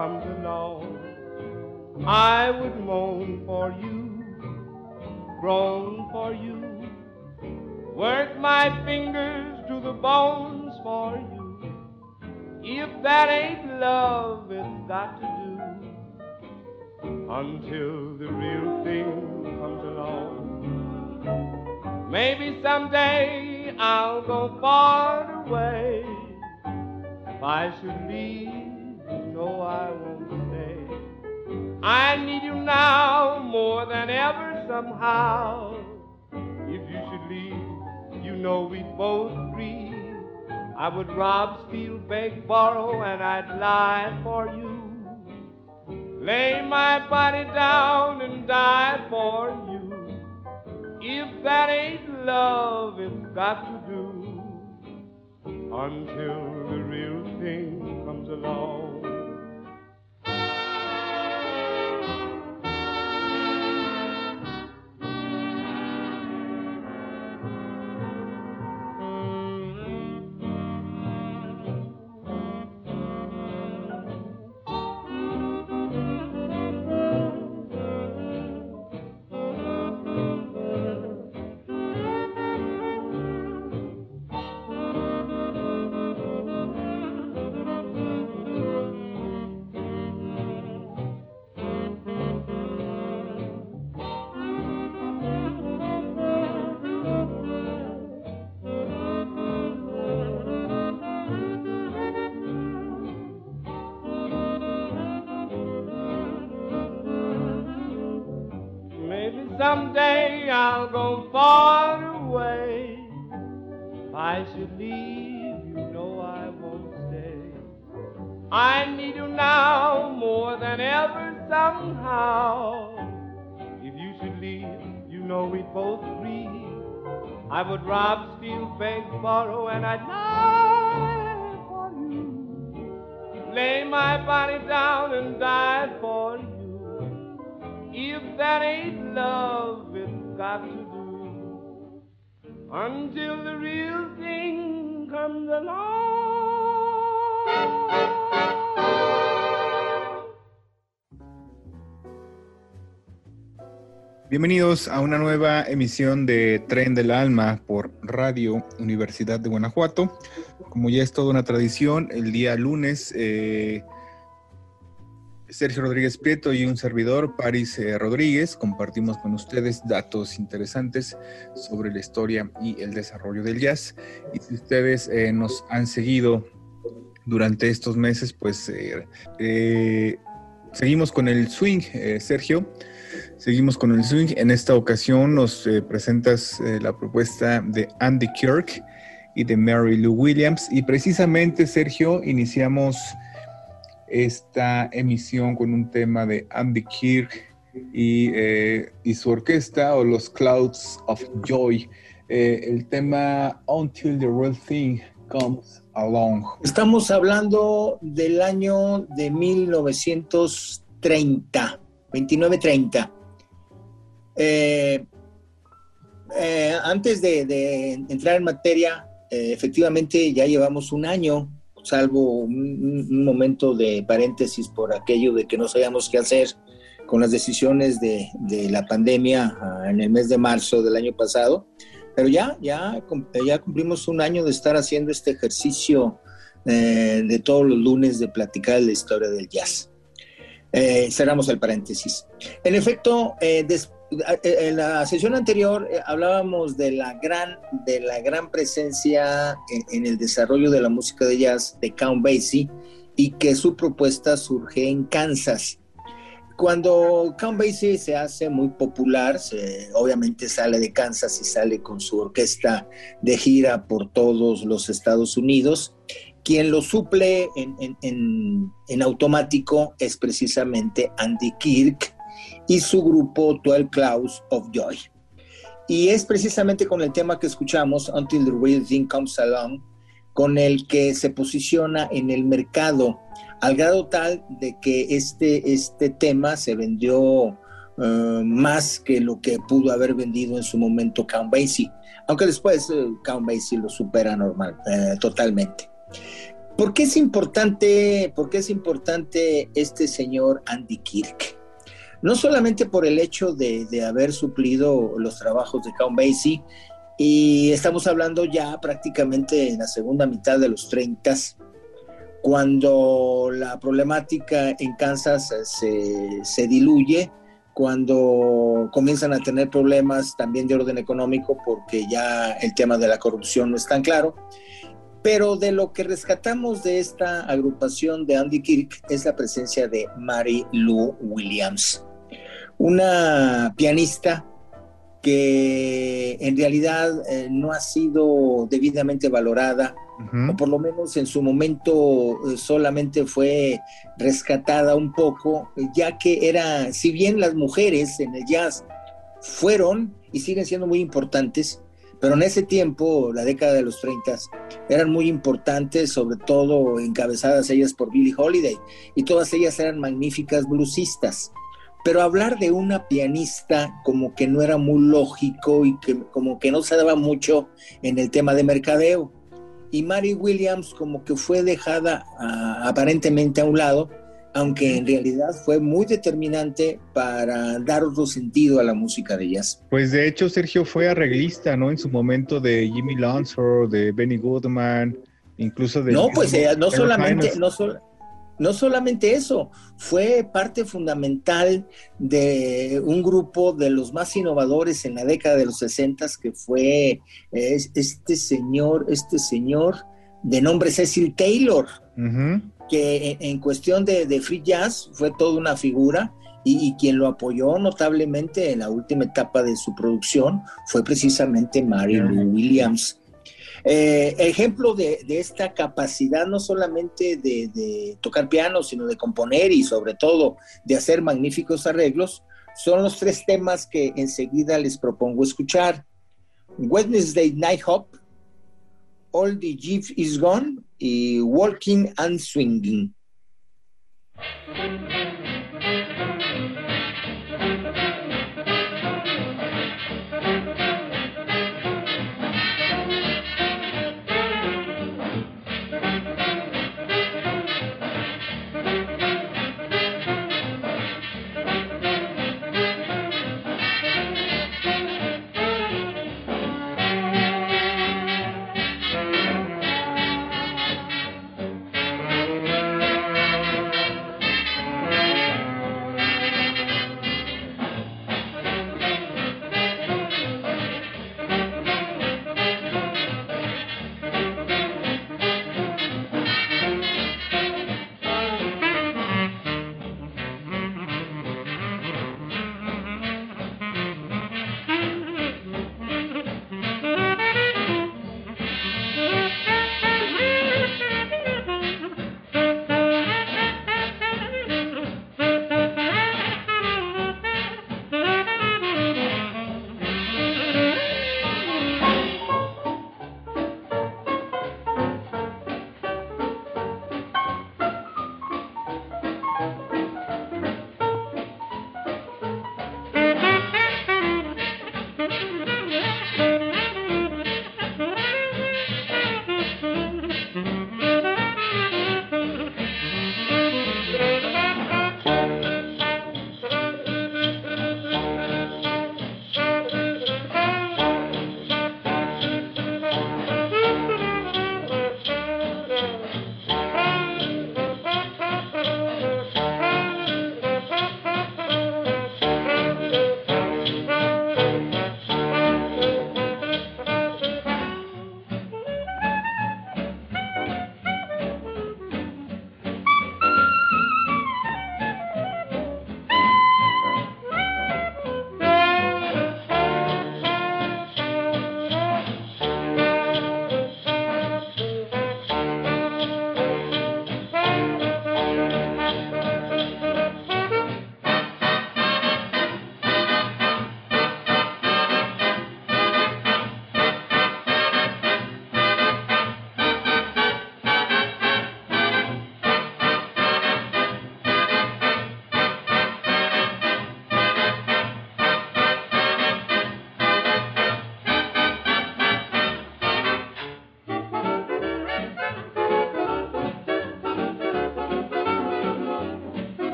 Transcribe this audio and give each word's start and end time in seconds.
Thing 0.00 0.20
comes 0.20 0.24
along. 0.38 0.98
I 2.06 2.50
would 2.50 2.80
moan 2.84 3.42
for 3.46 3.70
you, 3.70 4.24
groan 5.40 6.08
for 6.10 6.32
you, 6.32 6.88
work 7.94 8.38
my 8.38 8.70
fingers 8.84 9.58
to 9.68 9.80
the 9.80 9.92
bones 9.92 10.74
for 10.82 11.16
you. 11.16 11.74
If 12.62 13.02
that 13.02 13.28
ain't 13.28 13.80
love, 13.80 14.50
it's 14.50 14.88
got 14.88 15.20
to 15.20 15.26
do 15.44 15.58
until 17.30 18.16
the 18.16 18.28
real 18.32 18.84
thing 18.84 19.44
comes 19.60 19.82
along. 19.84 20.46
Maybe 22.10 22.60
someday 22.62 23.74
I'll 23.78 24.22
go 24.22 24.56
far 24.60 25.44
away. 25.46 26.04
If 27.28 27.42
I 27.42 27.72
should 27.80 28.08
leave, 28.08 28.59
know 29.40 29.62
I 29.62 29.90
won't 29.90 30.28
stay. 30.48 30.76
I 31.82 32.16
need 32.26 32.42
you 32.42 32.54
now 32.54 33.42
more 33.42 33.86
than 33.86 34.10
ever 34.10 34.64
somehow. 34.68 35.76
If 36.76 36.82
you 36.92 37.00
should 37.08 37.26
leave, 37.34 38.24
you 38.24 38.36
know 38.36 38.58
we'd 38.70 38.92
both 38.98 39.32
grieve. 39.54 39.94
I 40.76 40.88
would 40.94 41.10
rob, 41.16 41.68
steal, 41.68 41.96
beg, 41.98 42.46
borrow, 42.46 43.02
and 43.02 43.22
I'd 43.22 43.58
lie 43.58 44.20
for 44.22 44.42
you. 44.60 44.74
Lay 46.20 46.60
my 46.60 47.08
body 47.08 47.44
down 47.54 48.20
and 48.20 48.46
die 48.46 49.06
for 49.08 49.42
you. 49.70 49.82
If 51.00 51.42
that 51.44 51.70
ain't 51.70 52.26
love, 52.26 53.00
it's 53.00 53.26
got 53.34 53.64
to 53.70 53.76
do 53.90 54.42
until 55.46 56.39
somehow. 121.50 122.94
If 123.82 123.94
you 123.94 124.14
should 124.20 124.38
leave, 124.40 124.66
you 125.08 125.20
know 125.20 125.46
we'd 125.46 125.72
both 125.74 126.00
grieve. 126.20 126.68
I 127.50 127.62
would 127.68 127.84
rob, 127.84 128.38
steal, 128.38 128.66
beg, 128.78 129.02
borrow, 129.22 129.68
and 129.68 129.84
I'd 129.84 130.06
lie 130.06 131.56
for 131.68 131.90
you. 131.90 133.52
Lay 133.54 133.84
my 133.84 134.24
body 134.24 134.58
down 134.68 135.14
and 135.14 135.40
die 135.40 135.88
for 136.00 136.38
you. 136.38 137.40
If 137.92 138.36
that 138.38 138.62
ain't 138.62 139.14
love, 139.14 139.96
it's 139.96 140.36
got 140.36 140.58
to 140.58 140.68
do 140.68 142.02
until 142.72 143.42
the 143.42 143.56
real 143.56 144.08
thing 144.20 145.08
comes 145.10 145.48
along. 145.48 146.10
Bienvenidos 154.30 154.86
a 154.86 155.00
una 155.00 155.18
nueva 155.18 155.64
emisión 155.64 156.24
de 156.24 156.62
Tren 156.68 156.94
del 156.94 157.10
Alma 157.10 157.60
por 157.66 157.90
Radio 158.00 158.64
Universidad 158.78 159.40
de 159.40 159.48
Guanajuato. 159.48 160.16
Como 160.68 160.88
ya 160.88 161.02
es 161.02 161.10
toda 161.10 161.30
una 161.30 161.42
tradición, 161.42 162.06
el 162.12 162.30
día 162.30 162.54
lunes 162.54 163.12
eh, 163.16 163.82
Sergio 165.48 165.82
Rodríguez 165.82 166.16
Prieto 166.16 166.52
y 166.52 166.64
un 166.64 166.76
servidor, 166.76 167.34
Paris 167.34 167.76
eh, 167.80 167.98
Rodríguez, 167.98 168.54
compartimos 168.54 169.18
con 169.18 169.34
ustedes 169.34 169.82
datos 169.88 170.38
interesantes 170.38 171.16
sobre 171.56 171.90
la 171.90 171.98
historia 171.98 172.52
y 172.62 172.80
el 172.80 172.94
desarrollo 172.94 173.42
del 173.42 173.58
jazz. 173.58 173.96
Y 174.32 174.38
si 174.38 174.54
ustedes 174.54 175.08
eh, 175.08 175.32
nos 175.32 175.64
han 175.70 175.88
seguido 175.88 176.46
durante 177.26 177.68
estos 177.68 177.96
meses, 177.96 178.32
pues 178.32 178.72
seguimos 180.72 181.10
con 181.10 181.26
el 181.26 181.48
swing, 181.48 181.80
Sergio. 182.20 182.72
Seguimos 183.40 183.76
con 183.78 183.92
el 183.92 184.04
swing. 184.04 184.34
En 184.36 184.50
esta 184.50 184.74
ocasión 184.74 185.34
nos 185.34 185.66
eh, 185.66 185.80
presentas 185.80 186.60
eh, 186.60 186.78
la 186.78 186.94
propuesta 186.94 187.62
de 187.62 187.88
Andy 187.98 188.26
Kirk 188.38 188.84
y 189.34 189.44
de 189.44 189.56
Mary 189.56 189.96
Lou 189.96 190.12
Williams. 190.12 190.68
Y 190.70 190.82
precisamente, 190.82 191.66
Sergio, 191.66 192.22
iniciamos 192.22 192.98
esta 194.08 194.90
emisión 194.92 195.56
con 195.56 195.72
un 195.72 195.90
tema 195.90 196.26
de 196.26 196.46
Andy 196.50 196.84
Kirk 196.84 197.30
y, 197.94 198.30
eh, 198.34 198.92
y 199.04 199.14
su 199.14 199.30
orquesta 199.30 199.96
o 199.96 200.04
los 200.04 200.28
Clouds 200.28 200.98
of 201.06 201.24
Joy. 201.42 201.88
El 202.28 202.86
tema 202.88 203.62
Until 203.66 204.18
the 204.18 204.26
Real 204.26 204.54
Thing 204.68 204.98
Comes 205.28 205.82
Along. 205.94 206.44
Estamos 206.62 207.10
hablando 207.10 207.98
del 208.02 208.42
año 208.42 209.06
de 209.16 209.30
1930, 209.30 211.80
29-30. 212.12 213.19
Eh, 214.36 215.04
eh, 216.36 216.76
antes 216.82 217.20
de, 217.20 217.44
de 217.44 217.92
entrar 218.08 218.36
en 218.36 218.44
materia, 218.44 219.06
eh, 219.30 219.52
efectivamente 219.52 220.32
ya 220.32 220.46
llevamos 220.46 220.92
un 220.92 221.04
año, 221.06 221.48
salvo 221.82 222.40
un, 222.40 223.08
un 223.10 223.24
momento 223.24 223.74
de 223.74 224.04
paréntesis 224.06 224.68
por 224.68 224.94
aquello 224.94 225.32
de 225.32 225.46
que 225.46 225.58
no 225.58 225.68
sabíamos 225.68 226.08
qué 226.08 226.18
hacer 226.18 226.48
con 227.06 227.20
las 227.20 227.32
decisiones 227.32 228.00
de, 228.00 228.28
de, 228.38 228.70
la 228.70 228.86
pandemia 228.86 229.56
ah, 229.60 229.90
en 229.90 230.00
el 230.00 230.10
mes 230.10 230.28
de 230.28 230.38
marzo 230.38 230.80
del 230.80 230.94
año 230.94 231.12
pasado, 231.16 231.66
pero 232.14 232.28
ya, 232.28 232.56
ya, 232.60 233.02
ya 233.44 233.58
cumplimos 233.58 234.06
un 234.06 234.20
año 234.20 234.44
de 234.44 234.52
estar 234.52 234.76
haciendo 234.76 235.10
este 235.10 235.32
ejercicio 235.32 236.20
eh, 236.66 237.22
de 237.26 237.38
todos 237.40 237.66
los 237.66 237.78
lunes 237.78 238.20
de 238.20 238.28
platicar 238.28 238.80
la 238.82 238.92
historia 238.92 239.28
del 239.28 239.48
jazz. 239.48 239.90
Eh, 240.72 241.10
cerramos 241.10 241.48
el 241.48 241.58
paréntesis. 241.58 242.26
En 242.62 242.76
efecto, 242.76 243.34
eh, 243.40 243.64
en 244.42 244.76
la 244.76 245.06
sesión 245.06 245.34
anterior 245.34 245.88
hablábamos 246.06 246.76
de 246.76 246.92
la 246.92 247.14
gran, 247.22 247.58
de 247.86 248.00
la 248.00 248.20
gran 248.20 248.50
presencia 248.50 249.56
en, 249.90 250.06
el 250.06 250.18
desarrollo 250.18 250.70
de 250.70 250.80
la 250.80 250.88
música 250.88 251.26
de 251.26 251.38
jazz 251.38 251.78
de 251.80 251.94
Count 251.94 252.22
Basie 252.22 252.68
y 253.16 253.32
que 253.32 253.54
su 253.54 253.76
propuesta 253.76 254.36
surge 254.36 254.88
en 254.88 255.04
Kansas. 255.04 255.78
Cuando 256.56 257.34
Count 257.38 257.58
Basie 257.58 257.98
se 257.98 258.16
hace 258.16 258.50
muy 258.50 258.68
popular, 258.68 259.40
obviamente 259.94 260.48
sale 260.48 260.78
de 260.78 260.92
Kansas 260.92 261.40
y 261.40 261.44
sale 261.44 261.80
con 261.80 262.00
su 262.00 262.18
orquesta 262.18 262.88
de 263.22 263.38
gira 263.38 263.86
por 263.86 264.12
todos 264.12 264.64
los 264.64 264.90
Estados 264.90 265.36
Unidos 265.36 265.94
quien 266.44 266.70
lo 266.70 266.82
suple 266.82 267.48
en, 267.56 269.02
automático 269.02 269.94
es 269.98 270.16
precisamente 270.16 271.12
Andy 271.18 271.52
Kirk 271.58 272.14
y 272.70 272.78
su 272.78 273.02
grupo 273.02 273.60
12 273.64 273.88
Clouds 273.90 274.44
of 274.50 274.68
Joy. 274.70 274.96
Y 275.88 276.10
es 276.10 276.24
precisamente 276.24 276.86
con 276.86 277.02
el 277.02 277.12
tema 277.12 277.36
que 277.40 277.48
escuchamos, 277.48 278.08
Until 278.10 278.44
the 278.44 278.52
Real 278.52 278.86
Thing 278.86 279.06
Comes 279.06 279.40
Along, 279.40 279.80
con 280.34 280.56
el 280.56 280.86
que 280.86 281.12
se 281.16 281.30
posiciona 281.30 282.08
en 282.12 282.30
el 282.30 282.44
mercado, 282.44 283.18
al 283.60 283.74
grado 283.74 284.06
tal 284.06 284.44
de 284.60 284.76
que 284.80 285.08
este, 285.10 285.72
este 285.72 286.10
tema 286.10 286.56
se 286.56 286.76
vendió 286.76 287.58
eh, 287.98 288.42
más 288.44 289.00
que 289.00 289.20
lo 289.20 289.40
que 289.40 289.58
pudo 289.66 289.92
haber 289.92 290.14
vendido 290.14 290.56
en 290.56 290.62
su 290.62 290.78
momento 290.78 291.26
Count 291.26 291.50
Basie, 291.50 291.90
aunque 292.28 292.46
después 292.46 292.88
uh, 292.90 293.20
Count 293.24 293.48
Basie 293.48 293.78
lo 293.78 293.88
supera 293.88 294.36
normal, 294.36 294.76
eh, 294.86 295.16
totalmente. 295.20 295.90
¿Por 296.78 296.94
qué 296.94 297.02
es 297.02 297.16
importante, 297.16 298.32
por 298.36 298.48
qué 298.48 298.58
es 298.58 298.70
importante 298.70 299.68
este 299.74 300.06
señor 300.06 300.62
Andy 300.66 300.98
Kirk? 300.98 301.59
No 302.22 302.34
solamente 302.34 302.86
por 302.86 303.06
el 303.06 303.18
hecho 303.18 303.54
de, 303.54 304.04
haber 304.06 304.32
suplido 304.32 305.14
los 305.18 305.38
trabajos 305.38 305.82
de 305.84 305.92
Count 305.98 306.16
Basie, 306.16 306.62
y 307.16 307.70
estamos 307.72 308.06
hablando 308.06 308.44
ya 308.46 308.80
prácticamente 308.80 309.68
en 309.68 309.78
la 309.78 309.86
segunda 309.86 310.26
mitad 310.26 310.58
de 310.58 310.68
los 310.68 310.88
30, 310.88 311.34
cuando 312.42 313.50
la 313.52 313.78
problemática 313.78 314.70
en 314.78 314.96
Kansas 314.96 315.52
se, 315.64 316.40
se 316.42 316.66
diluye, 316.66 317.30
cuando 317.74 318.90
comienzan 318.92 319.32
a 319.32 319.38
tener 319.38 319.70
problemas 319.70 320.36
también 320.36 320.66
de 320.66 320.74
orden 320.74 320.98
económico, 320.98 321.56
porque 321.64 322.06
ya 322.10 322.52
el 322.52 322.74
tema 322.74 322.98
de 322.98 323.08
la 323.08 323.18
corrupción 323.18 323.70
no 323.70 323.76
es 323.76 323.86
tan 323.86 324.02
claro. 324.02 324.34
Pero 325.22 325.56
de 325.56 325.72
lo 325.72 325.92
que 325.92 326.04
rescatamos 326.04 326.82
de 326.82 326.98
esta 326.98 327.42
agrupación 327.42 328.26
de 328.26 328.36
Andy 328.36 328.62
Kirk 328.62 329.02
es 329.10 329.24
la 329.24 329.36
presencia 329.36 329.86
de 329.86 330.06
Mary 330.18 330.66
Lou 330.72 331.16
Williams, 331.20 332.04
una 332.80 333.74
pianista 333.76 334.46
que 335.20 336.38
en 336.40 336.56
realidad 336.56 337.12
eh, 337.30 337.48
no 337.50 337.72
ha 337.72 337.80
sido 337.80 338.66
debidamente 338.70 339.28
valorada, 339.28 339.94
o 340.50 340.56
por 340.56 340.68
lo 340.68 340.78
menos 340.78 341.16
en 341.16 341.26
su 341.26 341.42
momento 341.42 342.38
eh, 342.46 342.56
solamente 342.56 343.26
fue 343.26 343.80
rescatada 344.18 344.94
un 344.94 345.12
poco, 345.12 345.70
ya 345.94 346.16
que 346.16 346.48
era, 346.48 346.92
si 346.92 347.10
bien 347.10 347.38
las 347.38 347.54
mujeres 347.54 348.18
en 348.18 348.34
el 348.34 348.44
jazz 348.46 348.84
fueron 349.42 350.14
y 350.32 350.40
siguen 350.40 350.64
siendo 350.64 350.86
muy 350.86 351.00
importantes, 351.00 351.82
pero 352.18 352.34
en 352.34 352.42
ese 352.42 352.62
tiempo, 352.62 353.30
la 353.34 353.44
década 353.44 353.74
de 353.74 353.82
los 353.82 354.00
30, 354.00 354.38
eran 354.88 355.10
muy 355.10 355.28
importantes, 355.28 356.12
sobre 356.12 356.36
todo 356.36 356.98
encabezadas 356.98 357.68
ellas 357.68 357.92
por 357.92 358.10
Billie 358.10 358.34
Holiday, 358.36 358.78
y 359.14 359.24
todas 359.24 359.52
ellas 359.52 359.78
eran 359.80 359.98
magníficas 359.98 360.66
bluesistas. 360.66 361.52
Pero 362.04 362.22
hablar 362.22 362.58
de 362.58 362.70
una 362.70 363.08
pianista 363.08 364.00
como 364.04 364.34
que 364.34 364.46
no 364.46 364.62
era 364.62 364.76
muy 364.76 365.00
lógico 365.00 365.84
y 365.84 365.98
que 366.00 366.18
como 366.30 366.58
que 366.58 366.72
no 366.72 366.82
se 366.82 366.96
daba 366.96 367.14
mucho 367.14 367.68
en 368.02 368.18
el 368.18 368.30
tema 368.30 368.54
de 368.54 368.64
mercadeo. 368.64 369.32
Y 369.90 370.02
Mary 370.02 370.34
Williams 370.34 370.94
como 370.94 371.24
que 371.24 371.36
fue 371.36 371.62
dejada 371.62 372.24
ah, 372.38 372.82
aparentemente 372.84 373.60
a 373.60 373.64
un 373.64 373.76
lado, 373.76 374.08
aunque 374.54 374.96
en 374.96 375.06
realidad 375.06 375.50
fue 375.64 375.80
muy 375.80 376.06
determinante 376.06 376.98
para 377.12 377.78
dar 377.80 378.04
otro 378.04 378.26
sentido 378.26 378.80
a 378.80 378.82
la 378.82 378.94
música 378.94 379.36
de 379.36 379.50
jazz. 379.50 379.82
Pues 379.90 380.12
de 380.12 380.26
hecho 380.26 380.48
Sergio 380.48 380.84
fue 380.84 381.08
arreglista, 381.08 381.76
¿no? 381.76 381.90
En 381.90 381.98
su 381.98 382.08
momento 382.08 382.60
de 382.60 382.90
Jimmy 382.92 383.16
Lunsford, 383.16 383.90
de 383.90 384.12
Benny 384.12 384.38
Goodman, 384.38 385.18
incluso 385.56 386.02
de... 386.02 386.12
No, 386.12 386.28
pues 386.34 386.52
eh, 386.54 386.68
no 386.76 386.90
solamente, 386.90 387.52
no, 387.58 387.70
no 388.60 388.74
solamente 388.74 389.32
eso, 389.32 389.70
fue 389.96 390.48
parte 390.52 390.84
fundamental 390.84 391.88
de 392.18 393.02
un 393.04 393.22
grupo 393.22 393.72
de 393.72 393.88
los 393.88 394.12
más 394.12 394.36
innovadores 394.36 395.06
en 395.06 395.14
la 395.14 395.24
década 395.24 395.56
de 395.56 395.64
los 395.64 395.78
60 395.78 396.26
que 396.40 396.52
fue 396.52 397.22
este 397.50 398.36
señor, 398.36 399.06
este 399.08 399.38
señor 399.38 400.04
de 400.42 400.60
nombre 400.60 400.90
Cecil 400.90 401.34
Taylor 401.34 401.86
que 402.90 403.38
en, 403.40 403.60
cuestión 403.60 404.04
de, 404.04 404.40
free 404.42 404.62
jazz 404.62 405.10
fue 405.14 405.32
toda 405.38 405.58
una 405.58 405.76
figura 405.76 406.34
y, 406.62 406.94
quien 406.98 407.16
lo 407.16 407.28
apoyó 407.28 407.78
notablemente 407.78 408.72
en 408.72 408.80
la 408.80 408.90
última 408.90 409.24
etapa 409.24 409.62
de 409.62 409.74
su 409.74 409.94
producción 409.94 410.60
fue 410.88 411.02
precisamente 411.02 411.82
Mary 411.82 412.16
Lou 412.16 412.52
Williams. 412.52 413.19
Eh, 413.84 414.34
ejemplo 414.38 414.94
de, 414.94 415.24
esta 415.28 415.72
capacidad 415.72 416.46
no 416.46 416.60
solamente 416.60 417.36
de, 417.36 418.18
tocar 418.20 418.48
piano, 418.48 418.82
sino 418.82 419.06
de 419.06 419.16
componer 419.16 419.72
y 419.72 419.82
sobre 419.82 420.14
todo 420.14 420.56
de 420.84 420.96
hacer 420.96 421.22
magníficos 421.22 421.86
arreglos, 421.86 422.42
son 422.76 423.02
los 423.02 423.18
tres 423.18 423.44
temas 423.46 423.86
que 423.86 424.12
enseguida 424.16 424.78
les 424.78 424.98
propongo 424.98 425.42
escuchar. 425.42 426.04
Wednesday 426.78 427.52
Night 427.52 427.82
Hop, 427.86 428.06
All 429.32 429.58
the 429.58 429.76
Jeep 429.76 430.04
is 430.16 430.38
Gone 430.38 430.82
y 430.98 431.40
Walking 431.40 432.12
and 432.16 432.38
Swinging. 432.38 433.14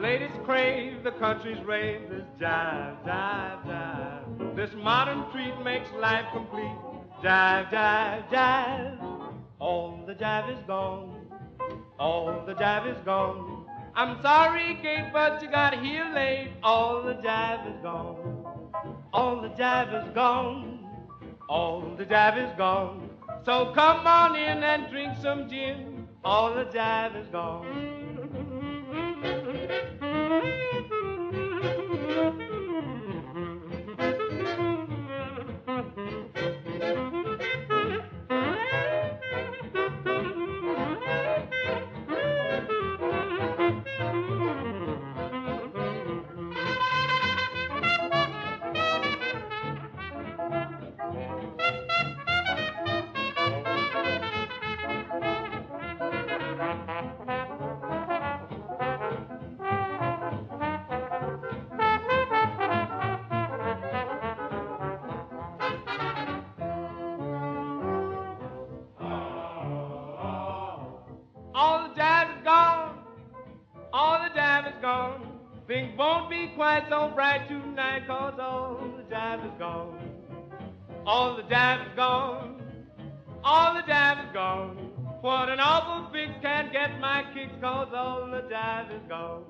Ladies 0.00 0.30
crave, 0.44 1.04
the 1.04 1.12
country's 1.12 1.62
rave, 1.66 2.08
this 2.08 2.24
jive, 2.40 3.04
jive, 3.04 3.64
jive. 3.64 4.56
This 4.56 4.70
modern 4.74 5.30
treat 5.30 5.52
makes 5.62 5.90
life 6.00 6.24
complete. 6.32 6.76
Jive, 7.22 7.70
jive, 7.70 8.28
jive. 8.30 9.34
All 9.58 10.02
the 10.06 10.14
jive 10.14 10.58
is 10.58 10.64
gone. 10.66 11.26
All 11.98 12.42
the 12.46 12.54
jive 12.54 12.96
is 12.96 13.00
gone. 13.04 13.66
I'm 13.94 14.22
sorry, 14.22 14.78
Kate, 14.80 15.12
but 15.12 15.42
you 15.42 15.50
got 15.50 15.78
here 15.84 16.10
late. 16.14 16.52
All 16.62 17.02
the 17.02 17.14
jive 17.14 17.74
is 17.74 17.82
gone. 17.82 18.46
All 19.12 19.42
the 19.42 19.48
jive 19.48 20.02
is 20.02 20.14
gone. 20.14 20.78
All 21.48 21.94
the 21.98 22.06
jive 22.06 22.38
is 22.38 22.56
gone. 22.56 23.10
So 23.44 23.72
come 23.74 24.06
on 24.06 24.34
in 24.34 24.62
and 24.62 24.90
drink 24.90 25.14
some 25.20 25.48
gin. 25.48 26.08
All 26.24 26.54
the 26.54 26.64
jive 26.64 27.20
is 27.20 27.28
gone. 27.28 27.99
Thank 29.80 30.90
you. 30.90 30.99
Gone. 79.70 80.10
All 81.06 81.36
the 81.36 81.42
jive 81.42 81.86
is 81.86 81.92
gone. 81.96 82.62
All 83.44 83.74
the 83.74 83.82
jive 83.82 84.26
is 84.26 84.32
gone. 84.32 84.76
What 85.20 85.48
an 85.48 85.60
awful 85.60 86.10
fix 86.12 86.32
can't 86.42 86.72
get 86.72 86.98
my 86.98 87.24
kicks, 87.34 87.52
cause 87.60 87.88
all 87.94 88.26
the 88.30 88.42
jive 88.52 88.90
is 88.94 89.02
gone. 89.08 89.44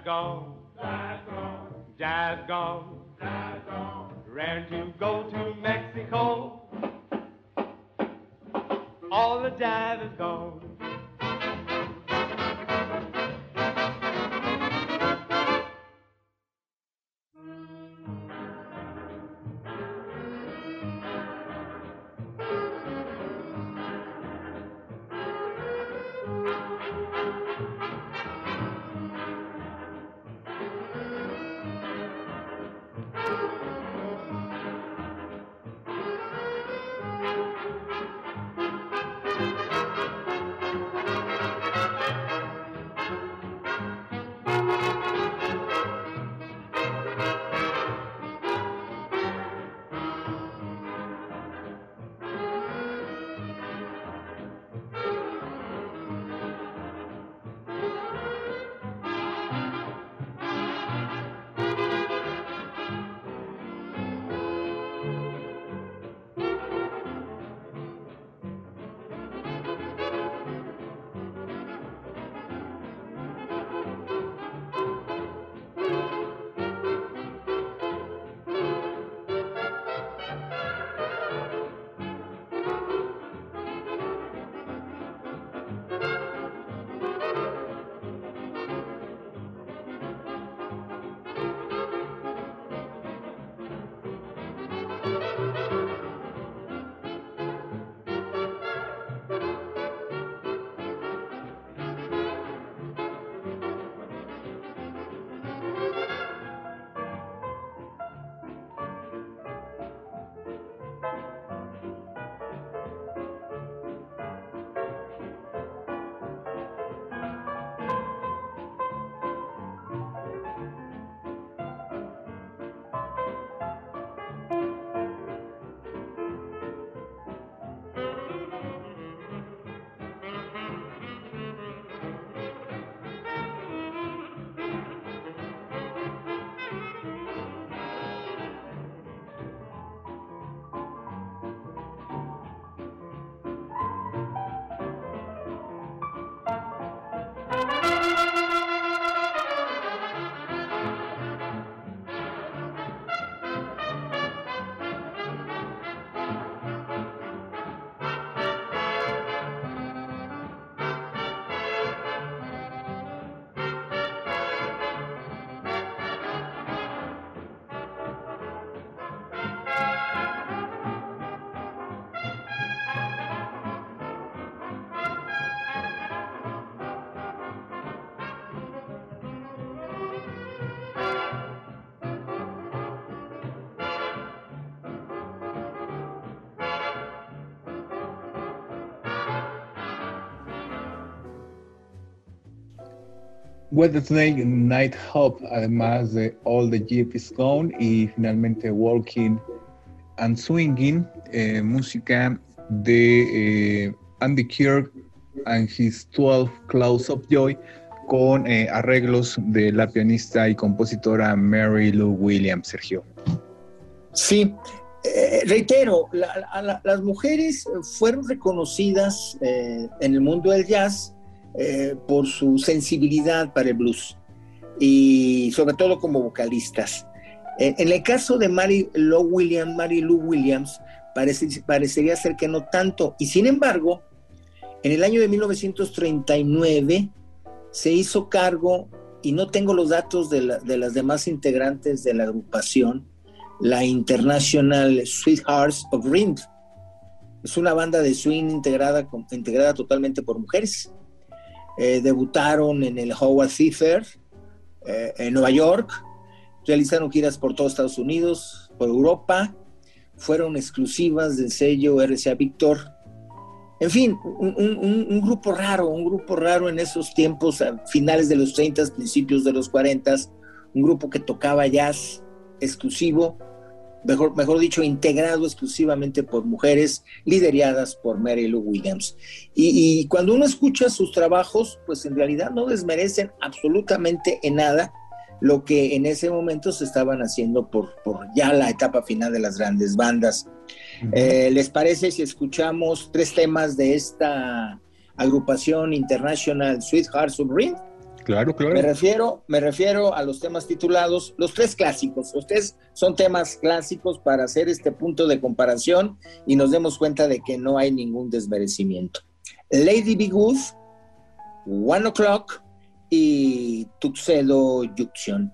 Jive's 0.00 0.06
gone. 0.06 0.54
Jive's 0.80 1.28
gone. 1.28 1.74
Jive's 1.98 2.48
gone. 2.48 2.98
Jive's 3.20 3.64
gone. 3.68 4.14
Ran 4.26 4.70
to 4.70 4.92
go 4.98 5.28
to 5.30 5.54
Mexico. 5.60 6.62
All 9.12 9.42
the 9.42 9.50
jazz 9.58 10.00
is 10.00 10.16
gone. 10.16 10.59
Wednesday 193.72 194.32
Night 194.44 194.96
Hop, 195.12 195.40
además 195.52 196.12
de 196.12 196.36
All 196.44 196.70
the 196.70 196.80
Jeep 196.80 197.14
is 197.14 197.32
Gone 197.32 197.72
y 197.78 198.08
finalmente 198.08 198.70
Walking 198.70 199.38
and 200.18 200.36
Swinging, 200.36 201.06
eh, 201.32 201.62
música 201.62 202.38
de 202.68 203.86
eh, 203.86 203.94
Andy 204.20 204.44
Kirk 204.46 204.92
and 205.46 205.68
His 205.68 206.08
12 206.16 206.50
Clouds 206.66 207.08
of 207.08 207.24
Joy, 207.30 207.56
con 208.08 208.44
eh, 208.48 208.68
arreglos 208.70 209.38
de 209.38 209.70
la 209.70 209.86
pianista 209.86 210.48
y 210.48 210.54
compositora 210.56 211.36
Mary 211.36 211.92
Lou 211.92 212.16
Williams, 212.16 212.68
Sergio. 212.68 213.04
Sí, 214.14 214.52
reitero, 215.46 216.08
las 216.12 217.02
mujeres 217.02 217.64
fueron 217.98 218.28
reconocidas 218.28 219.38
en 219.40 220.14
el 220.14 220.20
mundo 220.20 220.50
del 220.50 220.66
jazz 220.66 221.14
por 222.06 222.26
su 222.26 222.58
sensibilidad 222.58 223.52
para 223.52 223.70
el 223.70 223.74
blues 223.74 224.16
y 224.78 225.50
sobre 225.52 225.74
todo 225.74 225.98
como 225.98 226.22
vocalistas. 226.22 227.06
En, 227.58 227.74
el 227.78 228.02
caso 228.02 228.38
de 228.38 228.48
Mary 228.48 228.88
Lou 228.94 229.22
Williams, 229.22 229.76
Mary 229.76 230.00
Lou 230.00 230.16
Williams, 230.16 230.80
parecería 231.66 232.16
ser 232.16 232.36
que 232.36 232.48
no 232.48 232.64
tanto. 232.70 233.14
Y 233.18 233.26
sin 233.26 233.46
embargo, 233.46 234.02
en 234.82 234.92
el 234.92 235.04
año 235.04 235.20
de 235.20 235.28
1939 235.28 237.10
se 237.70 237.92
hizo 237.92 238.30
cargo, 238.30 238.88
y 239.22 239.32
no 239.32 239.48
tengo 239.48 239.74
los 239.74 239.90
datos 239.90 240.30
de, 240.30 240.40
las 240.40 240.94
demás 240.94 241.28
integrantes 241.28 242.02
de 242.04 242.14
la 242.14 242.24
agrupación, 242.24 243.06
la 243.60 243.84
International 243.84 245.02
Sweethearts 245.04 245.86
of 245.92 246.06
Ring. 246.06 246.38
Es 247.44 247.56
una 247.56 247.74
banda 247.74 248.00
de 248.00 248.14
swing 248.14 248.48
integrada, 248.50 249.08
integrada 249.30 249.74
totalmente 249.74 250.22
por 250.22 250.38
mujeres. 250.38 250.92
Eh, 251.78 252.00
debutaron 252.02 252.82
en 252.82 252.98
el 252.98 253.12
Howard 253.12 253.50
Theater 253.50 254.06
eh, 254.86 255.12
en 255.18 255.34
Nueva 255.34 255.50
York, 255.50 255.90
realizaron 256.66 257.10
giras 257.10 257.38
por 257.38 257.54
todo 257.54 257.68
Estados 257.68 257.98
Unidos, 257.98 258.70
por 258.78 258.88
Europa, 258.88 259.54
fueron 260.16 260.56
exclusivas 260.56 261.36
del 261.36 261.50
sello 261.50 262.00
RCA 262.02 262.34
Victor. 262.34 262.78
En 263.80 263.90
fin, 263.90 264.18
un, 264.22 265.22
grupo 265.22 265.52
raro, 265.52 265.88
un 265.88 266.04
grupo 266.04 266.36
raro 266.36 266.68
en 266.68 266.78
esos 266.78 267.14
tiempos, 267.14 267.62
a 267.62 267.78
finales 267.86 268.28
de 268.28 268.36
los 268.36 268.52
30, 268.52 268.84
principios 268.94 269.42
de 269.42 269.54
los 269.54 269.70
40, 269.70 270.14
un 270.74 270.82
grupo 270.82 271.08
que 271.08 271.18
tocaba 271.18 271.66
jazz 271.66 272.22
exclusivo, 272.60 273.38
mejor, 274.04 274.36
mejor 274.36 274.58
dicho, 274.58 274.82
integrado 274.82 275.44
exclusivamente 275.46 276.22
por 276.22 276.44
mujeres, 276.44 277.04
lideradas 277.24 277.96
por 277.96 278.18
Mary 278.18 278.48
Lou 278.48 278.60
Williams. 278.60 279.16
Y, 279.54 280.00
y 280.00 280.06
cuando 280.08 280.34
uno 280.34 280.44
escucha 280.44 280.90
sus 280.90 281.12
trabajos, 281.12 281.78
pues 281.86 282.04
en 282.06 282.16
realidad 282.16 282.50
no 282.50 282.66
desmerecen 282.66 283.30
absolutamente 283.40 284.40
en 284.42 284.56
nada 284.56 284.92
lo 285.40 285.64
que 285.64 285.96
en 285.96 286.06
ese 286.06 286.30
momento 286.30 286.70
se 286.70 286.84
estaban 286.84 287.20
haciendo 287.20 287.70
por, 287.70 287.94
por 288.04 288.26
ya 288.34 288.52
la 288.52 288.70
etapa 288.70 289.02
final 289.02 289.32
de 289.32 289.40
las 289.40 289.58
grandes 289.58 289.96
bandas. 289.96 290.46
Eh, 291.12 291.50
¿Les 291.52 291.70
parece 291.70 292.10
si 292.10 292.22
escuchamos 292.22 293.10
tres 293.12 293.34
temas 293.34 293.76
de 293.76 293.94
esta 293.94 294.78
agrupación 295.16 295.92
International 295.92 296.80
Sweethearts 296.82 297.40
of 297.40 297.48
Ring? 297.50 297.74
Claro, 298.24 298.54
claro. 298.54 298.74
Me 298.74 298.82
refiero, 298.82 299.42
me 299.48 299.60
refiero 299.60 300.14
a 300.14 300.22
los 300.22 300.40
temas 300.40 300.66
titulados, 300.66 301.34
los 301.38 301.54
tres 301.54 301.74
clásicos. 301.74 302.34
Ustedes 302.34 302.76
son 302.92 303.16
temas 303.16 303.56
clásicos 303.56 304.18
para 304.18 304.44
hacer 304.44 304.68
este 304.68 304.92
punto 304.92 305.26
de 305.26 305.40
comparación 305.40 306.18
y 306.46 306.56
nos 306.56 306.70
demos 306.70 306.98
cuenta 306.98 307.28
de 307.28 307.40
que 307.40 307.58
no 307.58 307.78
hay 307.78 307.90
ningún 307.90 308.30
desmerecimiento. 308.30 309.20
Lady 309.70 310.16
Be 310.16 310.28
Good, 310.28 310.58
One 311.66 312.06
O'Clock, 312.08 312.60
y 313.10 313.86
Tuxedo 313.98 314.84
Junction. 314.96 315.52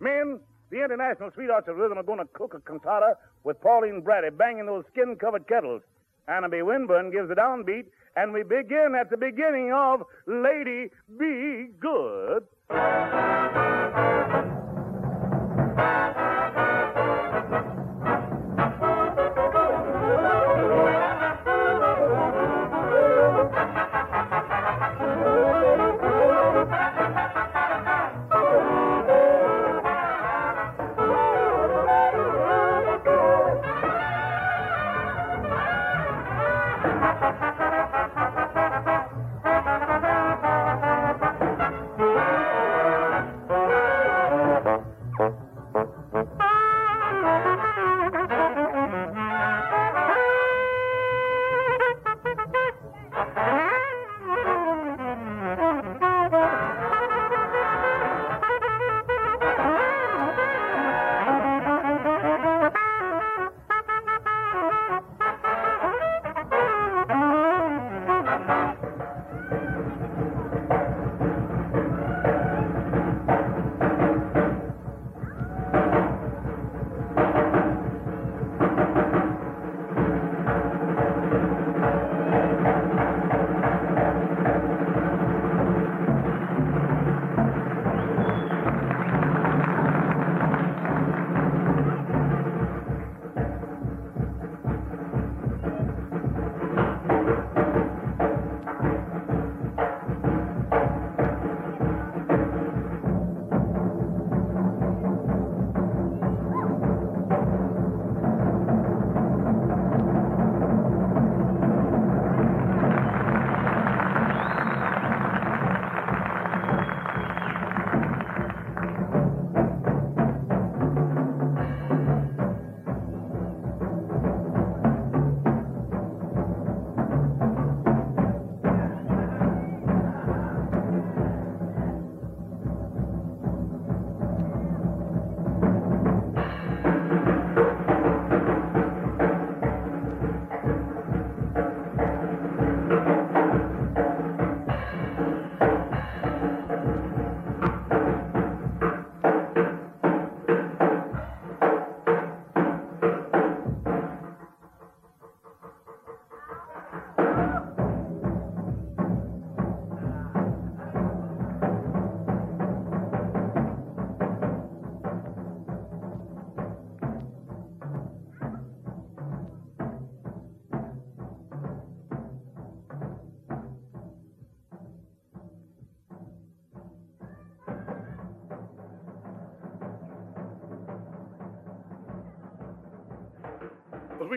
Men, 0.00 0.40
the 0.70 0.82
International 0.82 1.30
Sweethearts 1.34 1.68
of 1.68 1.76
Rhythm 1.76 1.98
are 1.98 2.02
going 2.02 2.18
to 2.18 2.26
cook 2.34 2.54
a 2.54 2.60
cantata 2.60 3.14
with 3.44 3.60
Pauline 3.62 4.02
Brady 4.02 4.30
banging 4.30 4.66
those 4.66 4.84
skin 4.92 5.16
covered 5.18 5.46
kettles. 5.46 5.82
Anna 6.28 6.48
B. 6.48 6.56
Winburn 6.56 7.12
gives 7.12 7.28
the 7.28 7.36
downbeat, 7.36 7.86
and 8.16 8.32
we 8.32 8.42
begin 8.42 8.96
at 8.98 9.10
the 9.10 9.16
beginning 9.16 9.72
of 9.72 10.02
Lady 10.26 10.90
Be 11.18 11.68
Good. 11.78 12.46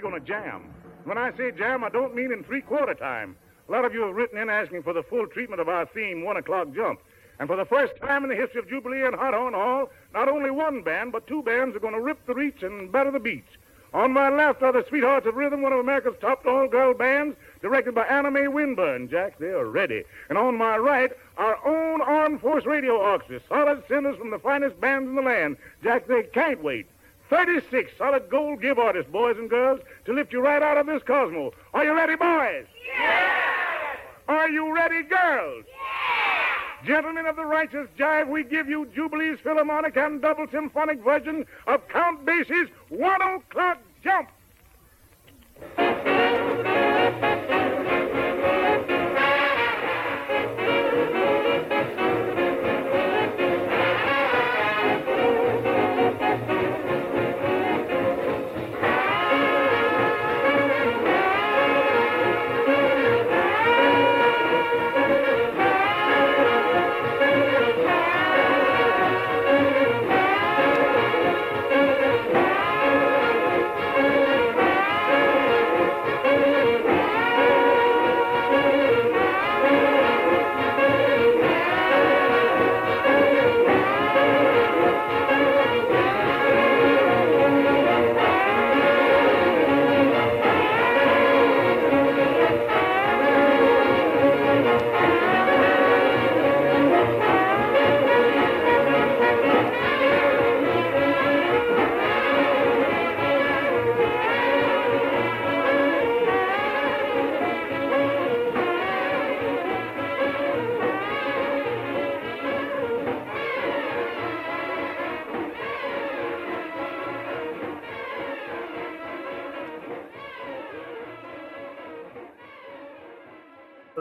We're 0.01 0.09
going 0.09 0.21
to 0.21 0.27
jam. 0.27 0.63
When 1.03 1.17
I 1.17 1.35
say 1.35 1.51
jam, 1.51 1.83
I 1.83 1.89
don't 1.89 2.15
mean 2.15 2.31
in 2.31 2.43
three-quarter 2.43 2.93
time. 2.93 3.35
A 3.67 3.71
lot 3.71 3.83
of 3.83 3.93
you 3.93 4.01
have 4.03 4.15
written 4.15 4.38
in 4.38 4.49
asking 4.49 4.83
for 4.83 4.93
the 4.93 5.03
full 5.03 5.27
treatment 5.27 5.59
of 5.59 5.67
our 5.67 5.85
theme, 5.88 6.23
One 6.23 6.38
O'Clock 6.38 6.73
Jump. 6.73 7.01
And 7.39 7.47
for 7.47 7.57
the 7.57 7.65
first 7.65 7.93
time 8.01 8.23
in 8.23 8.29
the 8.29 8.35
history 8.35 8.59
of 8.59 8.69
Jubilee 8.69 9.03
and 9.03 9.15
Hot 9.15 9.33
Horn 9.33 9.53
Hall, 9.53 9.89
not 10.13 10.29
only 10.29 10.51
one 10.51 10.83
band, 10.83 11.12
but 11.12 11.27
two 11.27 11.43
bands 11.43 11.75
are 11.75 11.79
going 11.79 11.93
to 11.93 12.01
rip 12.01 12.25
the 12.25 12.33
reach 12.33 12.63
and 12.63 12.91
batter 12.91 13.12
the 13.12 13.19
beats. 13.19 13.49
On 13.93 14.13
my 14.13 14.29
left 14.29 14.62
are 14.62 14.71
the 14.71 14.85
Sweethearts 14.88 15.25
of 15.25 15.35
Rhythm, 15.35 15.63
one 15.63 15.73
of 15.73 15.79
America's 15.79 16.15
top 16.21 16.45
all-girl 16.45 16.93
bands, 16.93 17.35
directed 17.62 17.95
by 17.95 18.05
Anna 18.05 18.31
Mae 18.31 18.47
Winburn. 18.47 19.09
Jack, 19.09 19.39
they 19.39 19.47
are 19.47 19.65
ready. 19.65 20.03
And 20.29 20.38
on 20.38 20.57
my 20.57 20.77
right, 20.77 21.12
our 21.38 21.57
own 21.65 22.01
Armed 22.01 22.39
Force 22.39 22.65
Radio 22.65 22.95
Orchestra, 22.97 23.41
solid 23.49 23.83
sinners 23.89 24.17
from 24.17 24.31
the 24.31 24.39
finest 24.39 24.79
bands 24.79 25.09
in 25.09 25.15
the 25.15 25.21
land. 25.21 25.57
Jack, 25.83 26.07
they 26.07 26.23
can't 26.23 26.63
wait. 26.63 26.88
36 27.29 27.91
solid 27.97 28.29
gold 28.29 28.61
give 28.61 28.79
artists, 28.79 29.11
boys 29.11 29.37
and 29.37 29.49
girls, 29.49 29.79
to 30.05 30.13
lift 30.13 30.33
you 30.33 30.41
right 30.41 30.61
out 30.61 30.77
of 30.77 30.87
this 30.87 31.03
cosmos. 31.03 31.53
Are 31.73 31.85
you 31.85 31.95
ready, 31.95 32.15
boys? 32.15 32.65
Yeah! 32.97 33.95
Are 34.27 34.49
you 34.49 34.73
ready, 34.73 35.03
girls? 35.03 35.65
Yeah! 35.67 36.87
Gentlemen 36.87 37.25
of 37.25 37.35
the 37.35 37.45
righteous 37.45 37.87
jive, 37.97 38.29
we 38.29 38.43
give 38.43 38.69
you 38.69 38.87
Jubilee's 38.95 39.39
Philharmonic 39.43 39.97
and 39.97 40.21
double 40.21 40.47
symphonic 40.51 41.03
version 41.03 41.45
of 41.67 41.87
Count 41.89 42.25
Basie's 42.25 42.69
One 42.89 43.21
O'Clock 43.21 43.79
Jump. 44.03 44.29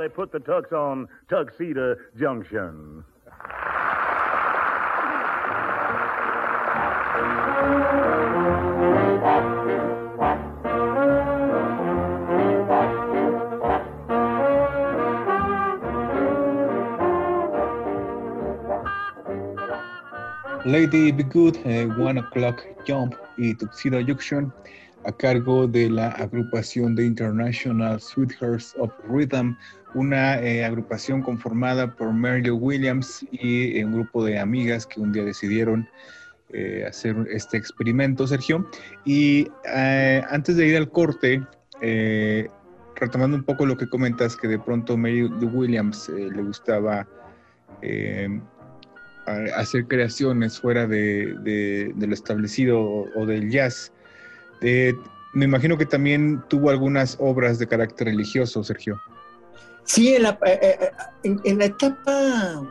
They 0.09 0.15
put 0.15 0.33
the 0.33 0.39
tux 0.39 0.73
on 0.73 1.07
Tuxedo 1.29 1.95
Junction. 2.19 3.05
Lady 20.65 21.13
Be 21.13 21.23
Good, 21.23 21.59
eh, 21.67 21.85
One 21.85 22.17
O'Clock 22.17 22.65
Jump 22.87 23.15
y 23.37 23.53
Tuxedo 23.53 24.01
Junction 24.03 24.51
a 25.09 25.13
cargo 25.17 25.67
de 25.67 25.89
la 25.89 26.09
agrupación 26.09 26.95
de 26.95 27.07
International 27.07 27.99
Sweethearts 27.99 28.75
of 28.79 28.93
Rhythm, 29.09 29.57
una 29.95 30.39
eh, 30.43 30.63
agrupación 30.67 31.23
conformada 31.23 31.95
por 31.97 32.13
Mary 32.13 32.51
Williams 32.51 33.27
y 33.33 33.83
un 33.83 33.95
grupo 33.95 34.23
de 34.23 34.39
amigas 34.39 34.87
que 34.87 35.01
un 35.01 35.13
día 35.13 35.25
decidieron 35.25 35.89
eh, 36.53 36.85
hacer 36.87 37.17
este 37.31 37.57
experimento, 37.57 38.27
Sergio. 38.27 38.69
Y 39.07 39.49
eh, 39.75 40.23
antes 40.29 40.57
de 40.57 40.67
ir 40.67 40.77
al 40.77 40.91
corte, 40.91 41.43
retomando 42.97 43.39
un 43.39 43.45
poco 43.45 43.65
lo 43.65 43.79
que 43.79 43.89
comentas, 43.89 44.37
que 44.37 44.47
de 44.47 44.59
pronto 44.59 44.99
Mary 44.99 45.25
Williams 45.25 46.11
le 46.11 46.43
gustaba 46.43 47.09
hacer 49.57 49.87
creaciones 49.87 50.61
fuera 50.61 50.87
de, 50.87 51.95
lo 51.97 52.13
establecido 52.13 52.79
o, 52.83 53.25
del 53.25 53.51
jazz. 53.51 53.91
Me 54.61 55.45
imagino 55.45 55.77
que 55.79 55.87
también 55.87 56.43
tuvo 56.49 56.71
algunas 56.71 57.17
obras 57.21 57.59
de 57.59 57.67
carácter 57.67 58.09
religioso, 58.09 58.65
Sergio. 58.65 59.01
Sí, 59.85 60.15
en 60.15 60.25
la, 60.25 60.39
eh, 60.45 60.79
eh, 61.23 61.37
en, 61.45 61.59
la 61.59 61.65
etapa, 61.65 62.63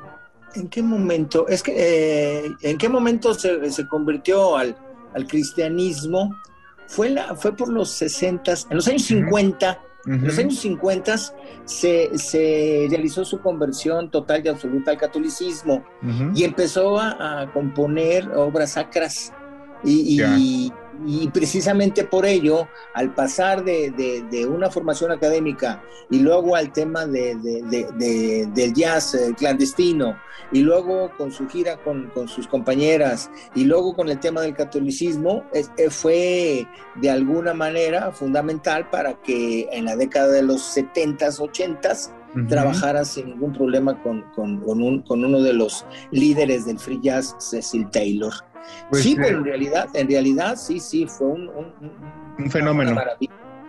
¿en 0.54 0.68
qué 0.68 0.84
momento? 0.84 1.48
Es 1.48 1.64
que, 1.64 1.74
eh, 1.76 2.52
¿en 2.62 2.78
qué 2.78 2.90
momento 2.90 3.34
se, 3.34 3.72
se 3.72 3.88
convirtió 3.88 4.56
al, 4.56 4.78
al, 5.16 5.26
cristianismo? 5.26 6.36
Fue, 6.86 7.10
la, 7.10 7.36
fue 7.36 7.56
por 7.56 7.70
los 7.70 7.90
60, 7.90 8.52
en 8.70 8.76
los 8.76 8.88
años 8.88 9.02
50, 9.06 9.82
en 10.06 10.26
los 10.26 10.38
años 10.38 10.60
50 10.60 11.18
se, 11.66 12.18
se, 12.18 12.88
realizó 12.90 13.26
su 13.26 13.40
conversión 13.40 14.12
total 14.12 14.46
y 14.46 14.50
absoluta 14.50 14.92
al 14.92 14.98
catolicismo 14.98 15.84
y 16.34 16.44
empezó 16.44 16.98
a, 17.00 17.42
a, 17.42 17.52
componer 17.52 18.30
obras 18.30 18.74
sacras 18.74 19.34
y, 19.84 20.22
y 20.22 20.74
y 21.06 21.28
precisamente 21.30 22.04
por 22.04 22.26
ello, 22.26 22.68
al 22.94 23.14
pasar 23.14 23.64
de, 23.64 24.48
una 24.48 24.70
formación 24.70 25.12
académica 25.12 25.84
y 26.10 26.20
luego 26.20 26.56
al 26.56 26.72
tema 26.72 27.06
del 27.06 28.74
jazz 28.74 29.14
eh, 29.16 29.34
clandestino, 29.38 30.18
y 30.52 30.62
luego 30.62 31.12
con 31.18 31.32
su 31.32 31.48
gira 31.48 31.78
con, 31.84 32.12
sus 32.28 32.48
compañeras, 32.48 33.30
y 33.56 33.66
luego 33.66 33.96
con 33.96 34.10
el 34.10 34.20
tema 34.20 34.42
del 34.42 34.56
catolicismo, 34.56 35.44
eh, 35.54 35.90
fue 35.90 36.68
de 36.96 37.10
alguna 37.10 37.54
manera 37.54 38.12
fundamental 38.12 38.90
para 38.90 39.22
que 39.22 39.68
en 39.72 39.86
la 39.86 39.96
década 39.96 40.32
de 40.32 40.44
los 40.44 40.62
70s, 40.76 41.40
80s, 41.40 42.12
trabajara 42.48 43.04
sin 43.06 43.28
ningún 43.28 43.54
problema 43.54 44.02
con, 44.04 44.22
con, 44.34 44.62
uno 45.24 45.42
de 45.42 45.54
los 45.54 45.86
líderes 46.12 46.66
del 46.66 46.78
free 46.78 47.00
jazz, 47.02 47.36
Cecil 47.40 47.90
Taylor. 47.90 48.34
Pues 48.90 49.04
sí, 49.04 49.16
pero 49.16 49.40
en 49.40 49.46
realidad, 49.46 49.90
en 49.94 50.08
realidad 50.08 50.56
sí, 50.56 50.80
sí, 50.80 51.06
fue 51.08 51.28
un, 51.28 51.50
un, 52.38 52.52
fenómeno. 52.52 52.96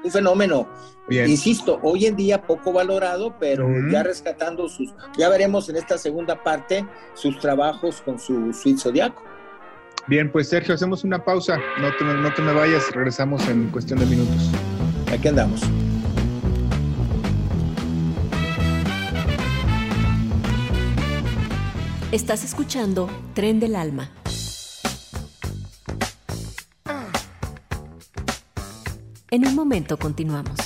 Un 0.04 0.10
fenómeno. 0.10 0.68
Insisto, 1.10 1.80
hoy 1.82 2.06
en 2.06 2.16
día 2.16 2.42
poco 2.42 2.72
valorado, 2.72 3.34
pero 3.40 3.68
ya 3.90 4.02
rescatando 4.02 4.68
sus, 4.68 4.94
ya 5.16 5.28
veremos 5.28 5.68
en 5.68 5.76
esta 5.76 5.96
segunda 5.98 6.42
parte 6.42 6.86
sus 7.14 7.38
trabajos 7.38 8.02
con 8.02 8.18
su 8.18 8.52
suite 8.52 8.80
zodiaco. 8.80 9.22
Bien, 10.06 10.30
pues 10.30 10.48
Sergio, 10.48 10.74
hacemos 10.74 11.04
una 11.04 11.22
pausa. 11.22 11.58
No 11.80 11.94
te, 11.96 12.04
no 12.04 12.32
te 12.32 12.42
me 12.42 12.52
vayas, 12.52 12.90
regresamos 12.92 13.46
en 13.48 13.68
cuestión 13.70 13.98
de 13.98 14.06
minutos. 14.06 14.50
Aquí 15.12 15.28
andamos. 15.28 15.62
Estás 22.10 22.42
escuchando 22.42 23.10
Tren 23.34 23.60
del 23.60 23.76
Alma. 23.76 24.08
En 29.30 29.46
un 29.46 29.54
momento 29.54 29.98
continuamos. 29.98 30.56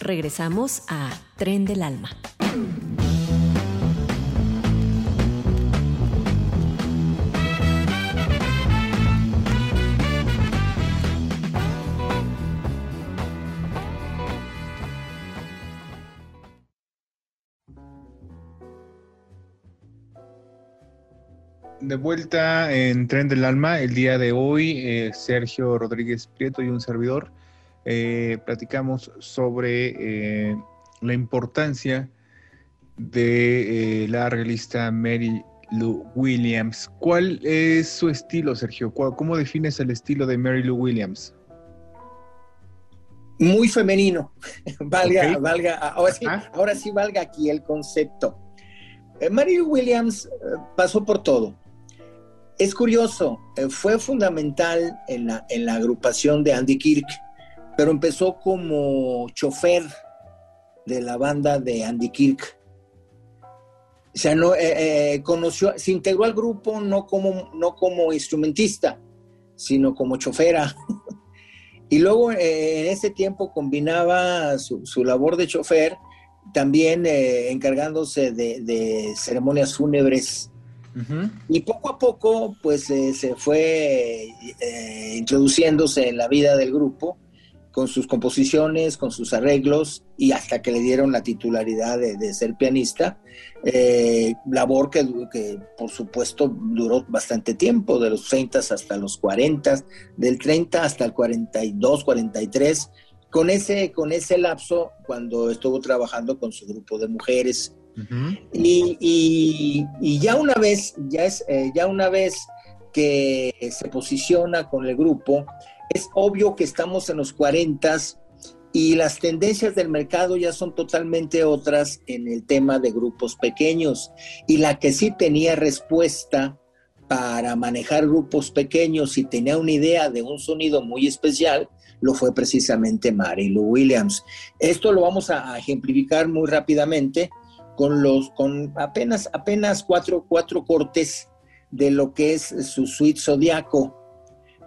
Regresamos 0.00 0.82
a 0.88 1.10
Tren 1.36 1.64
del 1.64 1.82
Alma. 1.82 2.10
De 21.94 21.98
vuelta 21.98 22.72
en 22.74 23.06
Tren 23.06 23.28
del 23.28 23.44
Alma, 23.44 23.78
el 23.78 23.94
día 23.94 24.18
de 24.18 24.32
hoy, 24.32 24.78
eh, 24.78 25.12
Sergio 25.14 25.78
Rodríguez 25.78 26.26
Prieto 26.26 26.60
y 26.60 26.68
un 26.68 26.80
servidor 26.80 27.30
eh, 27.84 28.36
platicamos 28.44 29.12
sobre 29.20 29.94
eh, 30.50 30.56
la 31.02 31.14
importancia 31.14 32.10
de 32.96 34.08
la 34.10 34.28
realista 34.28 34.90
Mary 34.90 35.40
Lou 35.70 36.04
Williams. 36.16 36.90
¿Cuál 36.98 37.38
es 37.44 37.90
su 37.90 38.08
estilo, 38.08 38.56
Sergio? 38.56 38.92
¿Cómo 38.92 39.36
defines 39.36 39.78
el 39.78 39.92
estilo 39.92 40.26
de 40.26 40.36
Mary 40.36 40.64
Lou 40.64 40.76
Williams? 40.76 41.32
Muy 43.38 43.68
femenino. 43.68 44.32
valga, 44.80 45.38
valga, 45.38 45.76
ahora 45.76 46.12
sí, 46.12 46.26
ahora 46.54 46.74
sí 46.74 46.90
valga 46.90 47.20
aquí 47.20 47.50
el 47.50 47.62
concepto. 47.62 48.36
Mary 49.30 49.58
Lou 49.58 49.68
Williams 49.68 50.28
pasó 50.74 51.04
por 51.04 51.22
todo 51.22 51.54
es 52.58 52.74
curioso, 52.74 53.40
eh, 53.56 53.68
fue 53.68 53.98
fundamental 53.98 55.00
en 55.08 55.26
la, 55.26 55.74
agrupación 55.74 56.44
de 56.44 56.52
Andy 56.52 56.78
Kirk, 56.78 57.06
pero 57.76 57.90
empezó 57.90 58.36
como 58.38 59.28
chofer 59.30 59.82
de 60.86 61.00
la 61.00 61.16
banda 61.16 61.58
de 61.58 61.84
Andy 61.84 62.10
Kirk. 62.10 62.58
O 64.14 64.16
sea, 64.18 64.36
no, 64.36 64.54
eh, 64.54 65.14
eh, 65.14 65.22
conoció, 65.22 65.72
se 65.76 65.90
integró 65.90 66.24
al 66.24 66.34
grupo 66.34 66.80
no 66.80 67.06
como, 67.06 67.50
no 67.54 67.74
como 67.74 68.12
instrumentista, 68.12 69.00
sino 69.56 69.92
como 69.92 70.16
chofera. 70.16 70.76
y 71.88 71.98
luego 71.98 72.30
en 72.30 72.86
ese 72.86 73.10
tiempo 73.10 73.52
combinaba 73.52 74.56
su, 74.58 74.84
labor 75.04 75.36
de 75.36 75.48
chofer 75.48 75.96
también 76.52 77.04
encargándose 77.06 78.30
de, 78.30 78.60
de 78.60 79.14
ceremonias 79.16 79.74
fúnebres 79.74 80.52
y 81.48 81.60
poco 81.60 81.90
a 81.90 81.98
poco, 81.98 82.56
pues 82.62 82.88
eh, 82.90 83.12
se 83.14 83.34
fue 83.34 84.28
eh, 84.60 85.16
introduciéndose 85.16 86.08
en 86.08 86.16
la 86.16 86.28
vida 86.28 86.56
del 86.56 86.72
grupo 86.72 87.18
con 87.74 87.88
sus 87.88 88.06
composiciones, 88.06 88.96
con 88.96 89.10
sus 89.10 89.32
arreglos 89.32 90.04
y 90.16 90.30
hasta 90.30 90.62
que 90.62 90.70
le 90.70 90.78
dieron 90.78 91.10
la 91.10 91.24
titularidad 91.24 91.98
de, 91.98 92.32
ser 92.32 92.54
pianista, 92.54 93.18
eh, 93.64 94.34
labor 94.48 94.90
que, 94.90 95.04
que, 95.32 95.58
por 95.76 95.90
supuesto 95.90 96.46
duró 96.48 97.04
bastante 97.08 97.54
tiempo, 97.54 97.98
de 97.98 98.10
los 98.10 98.28
30 98.28 98.60
hasta 98.60 98.96
los 98.96 99.18
40, 99.18 99.84
del 100.16 100.38
30 100.38 100.84
hasta 100.84 101.04
el 101.04 101.12
42, 101.12 102.04
43, 102.04 102.90
con 103.28 103.50
ese, 103.50 103.90
con 103.90 104.12
ese 104.12 104.38
lapso 104.38 104.92
cuando 105.04 105.50
estuvo 105.50 105.80
trabajando 105.80 106.38
con 106.38 106.52
su 106.52 106.66
grupo 106.66 106.96
de 106.96 107.08
mujeres 107.08 107.74
y, 108.52 110.18
ya 110.20 110.36
una 110.36 110.54
vez, 110.54 110.94
ya, 111.08 111.24
es, 111.24 111.44
eh, 111.48 111.70
ya 111.74 111.86
una 111.86 112.08
vez 112.08 112.34
que 112.92 113.52
se 113.72 113.88
posiciona 113.88 114.68
con 114.68 114.86
el 114.86 114.96
grupo, 114.96 115.46
es 115.90 116.08
obvio 116.14 116.56
que 116.56 116.64
estamos 116.64 117.08
en 117.10 117.18
los 117.18 117.32
40 117.32 117.96
y 118.72 118.96
las 118.96 119.20
tendencias 119.20 119.76
del 119.76 119.88
mercado 119.88 120.36
ya 120.36 120.52
son 120.52 120.74
totalmente 120.74 121.44
otras 121.44 122.00
en 122.06 122.26
el 122.26 122.44
tema 122.44 122.80
de 122.80 122.90
grupos 122.90 123.36
pequeños. 123.36 124.10
Y 124.48 124.56
la 124.56 124.80
que 124.80 124.92
sí 124.92 125.12
tenía 125.16 125.54
respuesta 125.54 126.58
para 127.06 127.54
manejar 127.54 128.06
grupos 128.06 128.50
pequeños 128.50 129.16
y 129.16 129.24
tenía 129.24 129.58
una 129.58 129.70
idea 129.70 130.10
de 130.10 130.22
un 130.22 130.40
sonido 130.40 130.82
muy 130.82 131.06
especial, 131.06 131.68
lo 132.00 132.14
fue 132.14 132.34
precisamente 132.34 133.12
Mary 133.12 133.48
Lou 133.48 133.70
Williams. 133.70 134.24
Esto 134.58 134.92
lo 134.92 135.02
vamos 135.02 135.30
a 135.30 135.56
ejemplificar 135.56 136.26
muy 136.26 136.48
rápidamente 136.48 137.30
con 137.76 138.02
los 138.02 138.30
con 138.30 138.72
apenas 138.76 139.28
apenas 139.32 139.82
cuatro, 139.82 140.24
cuatro 140.28 140.64
cortes 140.64 141.28
de 141.70 141.90
lo 141.90 142.14
que 142.14 142.34
es 142.34 142.42
su 142.42 142.86
suite 142.86 143.20
zodiaco 143.20 144.04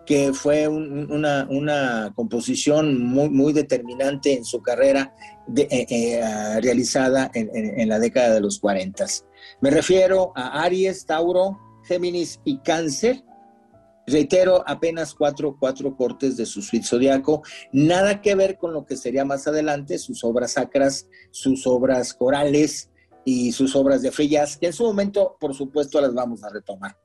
que 0.07 0.31
fue 0.33 0.69
una, 0.69 2.13
composición 2.15 3.03
muy, 3.03 3.29
muy 3.29 3.51
determinante 3.51 4.31
en 4.33 4.45
su 4.45 4.61
carrera 4.61 5.13
eh, 5.55 5.67
eh, 5.69 6.61
realizada 6.61 7.29
en, 7.33 7.89
la 7.89 7.99
década 7.99 8.33
de 8.35 8.39
los 8.39 8.57
40. 8.57 9.05
Me 9.59 9.69
refiero 9.69 10.31
a 10.33 10.63
Aries, 10.63 11.05
Tauro, 11.05 11.59
Géminis 11.83 12.39
y 12.45 12.59
Cáncer. 12.59 13.21
Reitero, 14.07 14.63
apenas 14.65 15.13
cuatro, 15.13 15.57
cuatro 15.59 15.97
cortes 15.97 16.37
de 16.37 16.45
su 16.45 16.61
suite 16.61 16.87
zodiaco, 16.87 17.43
nada 17.73 18.21
que 18.21 18.35
ver 18.35 18.57
con 18.57 18.71
lo 18.71 18.85
que 18.85 18.95
sería 18.95 19.25
más 19.25 19.45
adelante, 19.45 19.97
sus 19.97 20.23
obras 20.23 20.53
sacras, 20.53 21.09
sus 21.31 21.67
obras 21.67 22.13
corales, 22.13 22.89
y 23.29 23.51
sus 23.51 23.75
obras 23.75 24.01
de 24.01 24.09
free 24.09 24.29
que 24.29 24.67
en 24.67 24.71
su 24.71 24.85
momento, 24.85 25.35
por 25.37 25.53
supuesto, 25.53 25.99
las 25.99 26.13
vamos 26.13 26.45
a 26.45 26.49
retomar. 26.49 26.95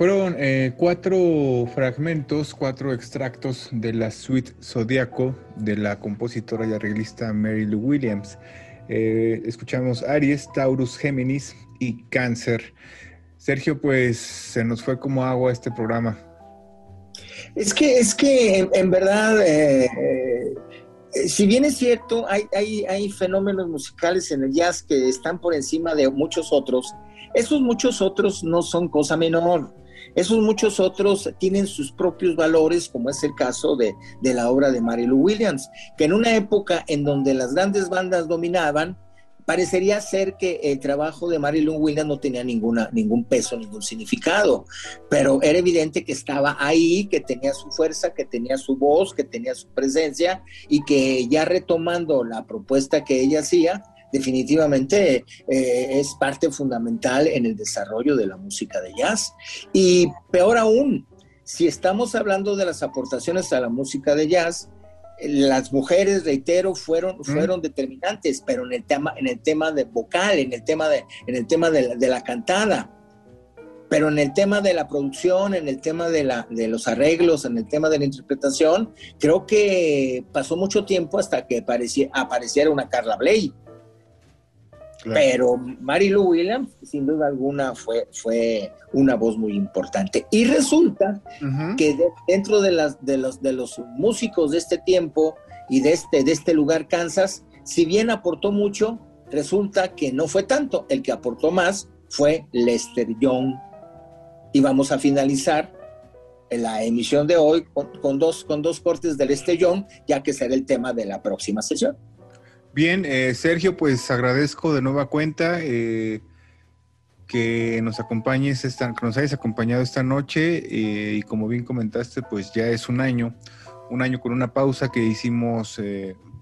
Fueron 0.00 0.34
eh, 0.38 0.72
cuatro 0.78 1.66
fragmentos, 1.74 2.54
cuatro 2.54 2.94
extractos 2.94 3.68
de 3.70 3.92
la 3.92 4.10
suite 4.10 4.54
Zodíaco 4.62 5.36
de 5.56 5.76
la 5.76 6.00
compositora 6.00 6.66
y 6.66 6.72
arreglista 6.72 7.34
Mary 7.34 7.66
Lou 7.66 7.80
Williams. 7.80 8.38
Eh, 8.88 9.42
escuchamos 9.44 10.02
Aries, 10.02 10.48
Taurus, 10.54 10.96
Géminis 10.96 11.54
y 11.80 12.02
Cáncer. 12.04 12.72
Sergio, 13.36 13.78
pues 13.78 14.16
se 14.16 14.64
nos 14.64 14.82
fue 14.82 14.98
como 14.98 15.22
agua 15.22 15.52
este 15.52 15.70
programa. 15.70 16.18
Es 17.54 17.74
que, 17.74 17.98
es 17.98 18.14
que 18.14 18.70
en, 18.72 18.90
verdad, 18.90 19.46
eh, 19.46 19.86
si 21.26 21.44
bien 21.44 21.66
es 21.66 21.76
cierto, 21.76 22.26
hay, 22.26 22.44
hay, 22.56 22.86
hay 22.86 23.10
fenómenos 23.10 23.68
musicales 23.68 24.30
en 24.30 24.44
el 24.44 24.52
jazz 24.54 24.82
que 24.82 25.10
están 25.10 25.38
por 25.38 25.54
encima 25.54 25.94
de 25.94 26.08
muchos 26.08 26.54
otros, 26.54 26.90
esos 27.34 27.60
muchos 27.60 28.00
otros 28.00 28.42
no 28.42 28.62
son 28.62 28.88
cosa 28.88 29.14
menor. 29.18 29.78
Esos 30.14 30.38
muchos 30.38 30.80
otros 30.80 31.30
tienen 31.38 31.66
sus 31.66 31.92
propios 31.92 32.36
valores, 32.36 32.88
como 32.88 33.10
es 33.10 33.22
el 33.22 33.34
caso 33.34 33.76
de, 33.76 33.94
la 34.22 34.50
obra 34.50 34.70
de 34.70 34.80
Mary 34.80 35.06
Lou 35.06 35.20
Williams, 35.20 35.68
que 35.96 36.04
en 36.04 36.12
una 36.12 36.34
época 36.36 36.84
en 36.88 37.04
donde 37.04 37.34
las 37.34 37.54
grandes 37.54 37.88
bandas 37.88 38.28
dominaban, 38.28 38.98
parecería 39.44 40.00
ser 40.00 40.36
que 40.36 40.60
el 40.62 40.78
trabajo 40.78 41.28
de 41.28 41.40
Mary 41.40 41.60
Lou 41.60 41.76
Williams 41.76 42.06
no 42.06 42.20
tenía 42.20 42.44
ninguna, 42.44 42.88
ningún 42.92 43.24
peso, 43.24 43.56
ningún 43.56 43.82
significado, 43.82 44.64
pero 45.08 45.42
era 45.42 45.58
evidente 45.58 46.04
que 46.04 46.12
estaba 46.12 46.56
ahí, 46.60 47.06
que 47.06 47.20
tenía 47.20 47.52
su 47.52 47.68
fuerza, 47.72 48.14
que 48.14 48.24
tenía 48.24 48.56
su 48.56 48.76
voz, 48.76 49.12
que 49.12 49.24
tenía 49.24 49.54
su 49.56 49.66
presencia 49.68 50.44
y 50.68 50.84
que 50.84 51.26
ya 51.26 51.44
retomando 51.44 52.22
la 52.22 52.46
propuesta 52.46 53.04
que 53.04 53.20
ella 53.20 53.40
hacía, 53.40 53.82
definitivamente 54.12 55.24
eh, 55.48 56.00
es 56.00 56.14
parte 56.18 56.50
fundamental 56.50 57.26
en 57.26 57.46
el 57.46 57.56
desarrollo 57.56 58.16
de 58.16 58.26
la 58.26 58.36
música 58.36 58.80
de 58.80 58.92
jazz. 58.96 59.32
Y 59.72 60.08
peor 60.30 60.58
aún, 60.58 61.06
si 61.44 61.66
estamos 61.66 62.14
hablando 62.14 62.56
de 62.56 62.66
las 62.66 62.82
aportaciones 62.82 63.52
a 63.52 63.60
la 63.60 63.68
música 63.68 64.14
de 64.14 64.28
jazz, 64.28 64.68
las 65.22 65.72
mujeres, 65.72 66.24
reitero, 66.24 66.74
fueron, 66.74 67.22
fueron 67.24 67.60
determinantes, 67.60 68.42
pero 68.46 68.64
en 68.64 68.72
el 68.72 68.84
tema, 68.84 69.14
en 69.16 69.26
el 69.26 69.40
tema 69.40 69.70
de 69.72 69.84
vocal, 69.84 70.38
en 70.38 70.52
el 70.52 70.64
tema 70.64 70.88
de, 70.88 71.04
en 71.26 71.36
el 71.36 71.46
tema 71.46 71.70
de 71.70 72.08
la, 72.08 72.22
cantada. 72.22 72.90
Pero 73.88 74.08
en 74.08 74.18
el 74.18 74.32
tema 74.32 74.60
de 74.60 74.72
la 74.72 74.86
producción, 74.86 75.54
en 75.54 75.66
el 75.66 75.80
tema 75.80 76.08
de, 76.08 76.22
la, 76.22 76.46
de 76.48 76.68
los 76.68 76.86
arreglos, 76.86 77.44
en 77.44 77.58
el 77.58 77.66
tema 77.66 77.88
de 77.88 77.98
la 77.98 78.04
interpretación, 78.04 78.94
creo 79.18 79.46
que 79.46 80.24
pasó 80.32 80.56
mucho 80.56 80.84
tiempo 80.84 81.18
hasta 81.18 81.46
que 81.46 81.64
apareciera 82.12 82.70
una 82.70 82.88
Carla 82.88 83.16
Bley. 83.16 83.52
Pero 85.04 85.56
Mary 85.56 86.08
Lou 86.08 86.30
Williams, 86.30 86.70
sin 86.82 87.06
duda 87.06 87.26
alguna, 87.26 87.74
fue, 87.74 88.08
fue 88.12 88.72
una 88.92 89.14
voz 89.14 89.36
muy 89.36 89.54
importante. 89.54 90.26
Y 90.30 90.44
resulta 90.44 91.22
que 91.76 91.96
dentro 92.28 92.60
de, 92.60 92.72
las, 92.72 93.02
de, 93.04 93.16
los, 93.16 93.40
de 93.40 93.52
los 93.52 93.80
músicos 93.96 94.50
de 94.50 94.58
este 94.58 94.78
tiempo 94.78 95.34
y 95.68 95.80
de 95.80 95.92
este, 95.92 96.22
de 96.22 96.32
este 96.32 96.52
lugar, 96.52 96.88
Kansas, 96.88 97.44
si 97.64 97.84
bien 97.84 98.10
aportó 98.10 98.52
mucho, 98.52 98.98
resulta 99.30 99.94
que 99.94 100.12
no 100.12 100.28
fue 100.28 100.42
tanto. 100.42 100.86
El 100.88 101.02
que 101.02 101.12
aportó 101.12 101.50
más 101.50 101.88
fue 102.08 102.46
Lester 102.52 103.08
Young. 103.20 103.54
Y 104.52 104.60
vamos 104.60 104.92
a 104.92 104.98
finalizar 104.98 105.72
la 106.50 106.82
emisión 106.82 107.26
de 107.26 107.36
hoy 107.36 107.64
con, 108.02 108.18
dos, 108.18 108.44
con 108.44 108.60
dos 108.60 108.80
cortes 108.80 109.16
de 109.16 109.26
Lester 109.26 109.56
Young, 109.56 109.84
ya 110.06 110.22
que 110.22 110.32
será 110.32 110.54
el 110.54 110.66
tema 110.66 110.92
de 110.92 111.06
la 111.06 111.22
próxima 111.22 111.62
sesión. 111.62 111.96
Bien, 112.72 113.04
eh, 113.04 113.34
Sergio, 113.34 113.76
pues 113.76 114.10
agradezco 114.10 114.72
de 114.72 114.80
nueva 114.80 115.06
cuenta 115.06 115.58
eh, 115.60 116.20
que 117.26 117.80
nos 117.82 117.98
acompañes, 117.98 118.64
esta, 118.64 118.94
que 118.94 119.06
nos 119.06 119.16
hayas 119.16 119.32
acompañado 119.32 119.82
esta 119.82 120.04
noche 120.04 120.58
eh, 120.58 121.14
y 121.16 121.22
como 121.22 121.48
bien 121.48 121.64
comentaste, 121.64 122.22
pues 122.22 122.52
ya 122.54 122.68
es 122.68 122.88
un 122.88 123.00
año, 123.00 123.34
un 123.90 124.02
año 124.02 124.20
con 124.20 124.32
una 124.32 124.52
pausa 124.52 124.88
que 124.88 125.02
hicimos 125.02 125.80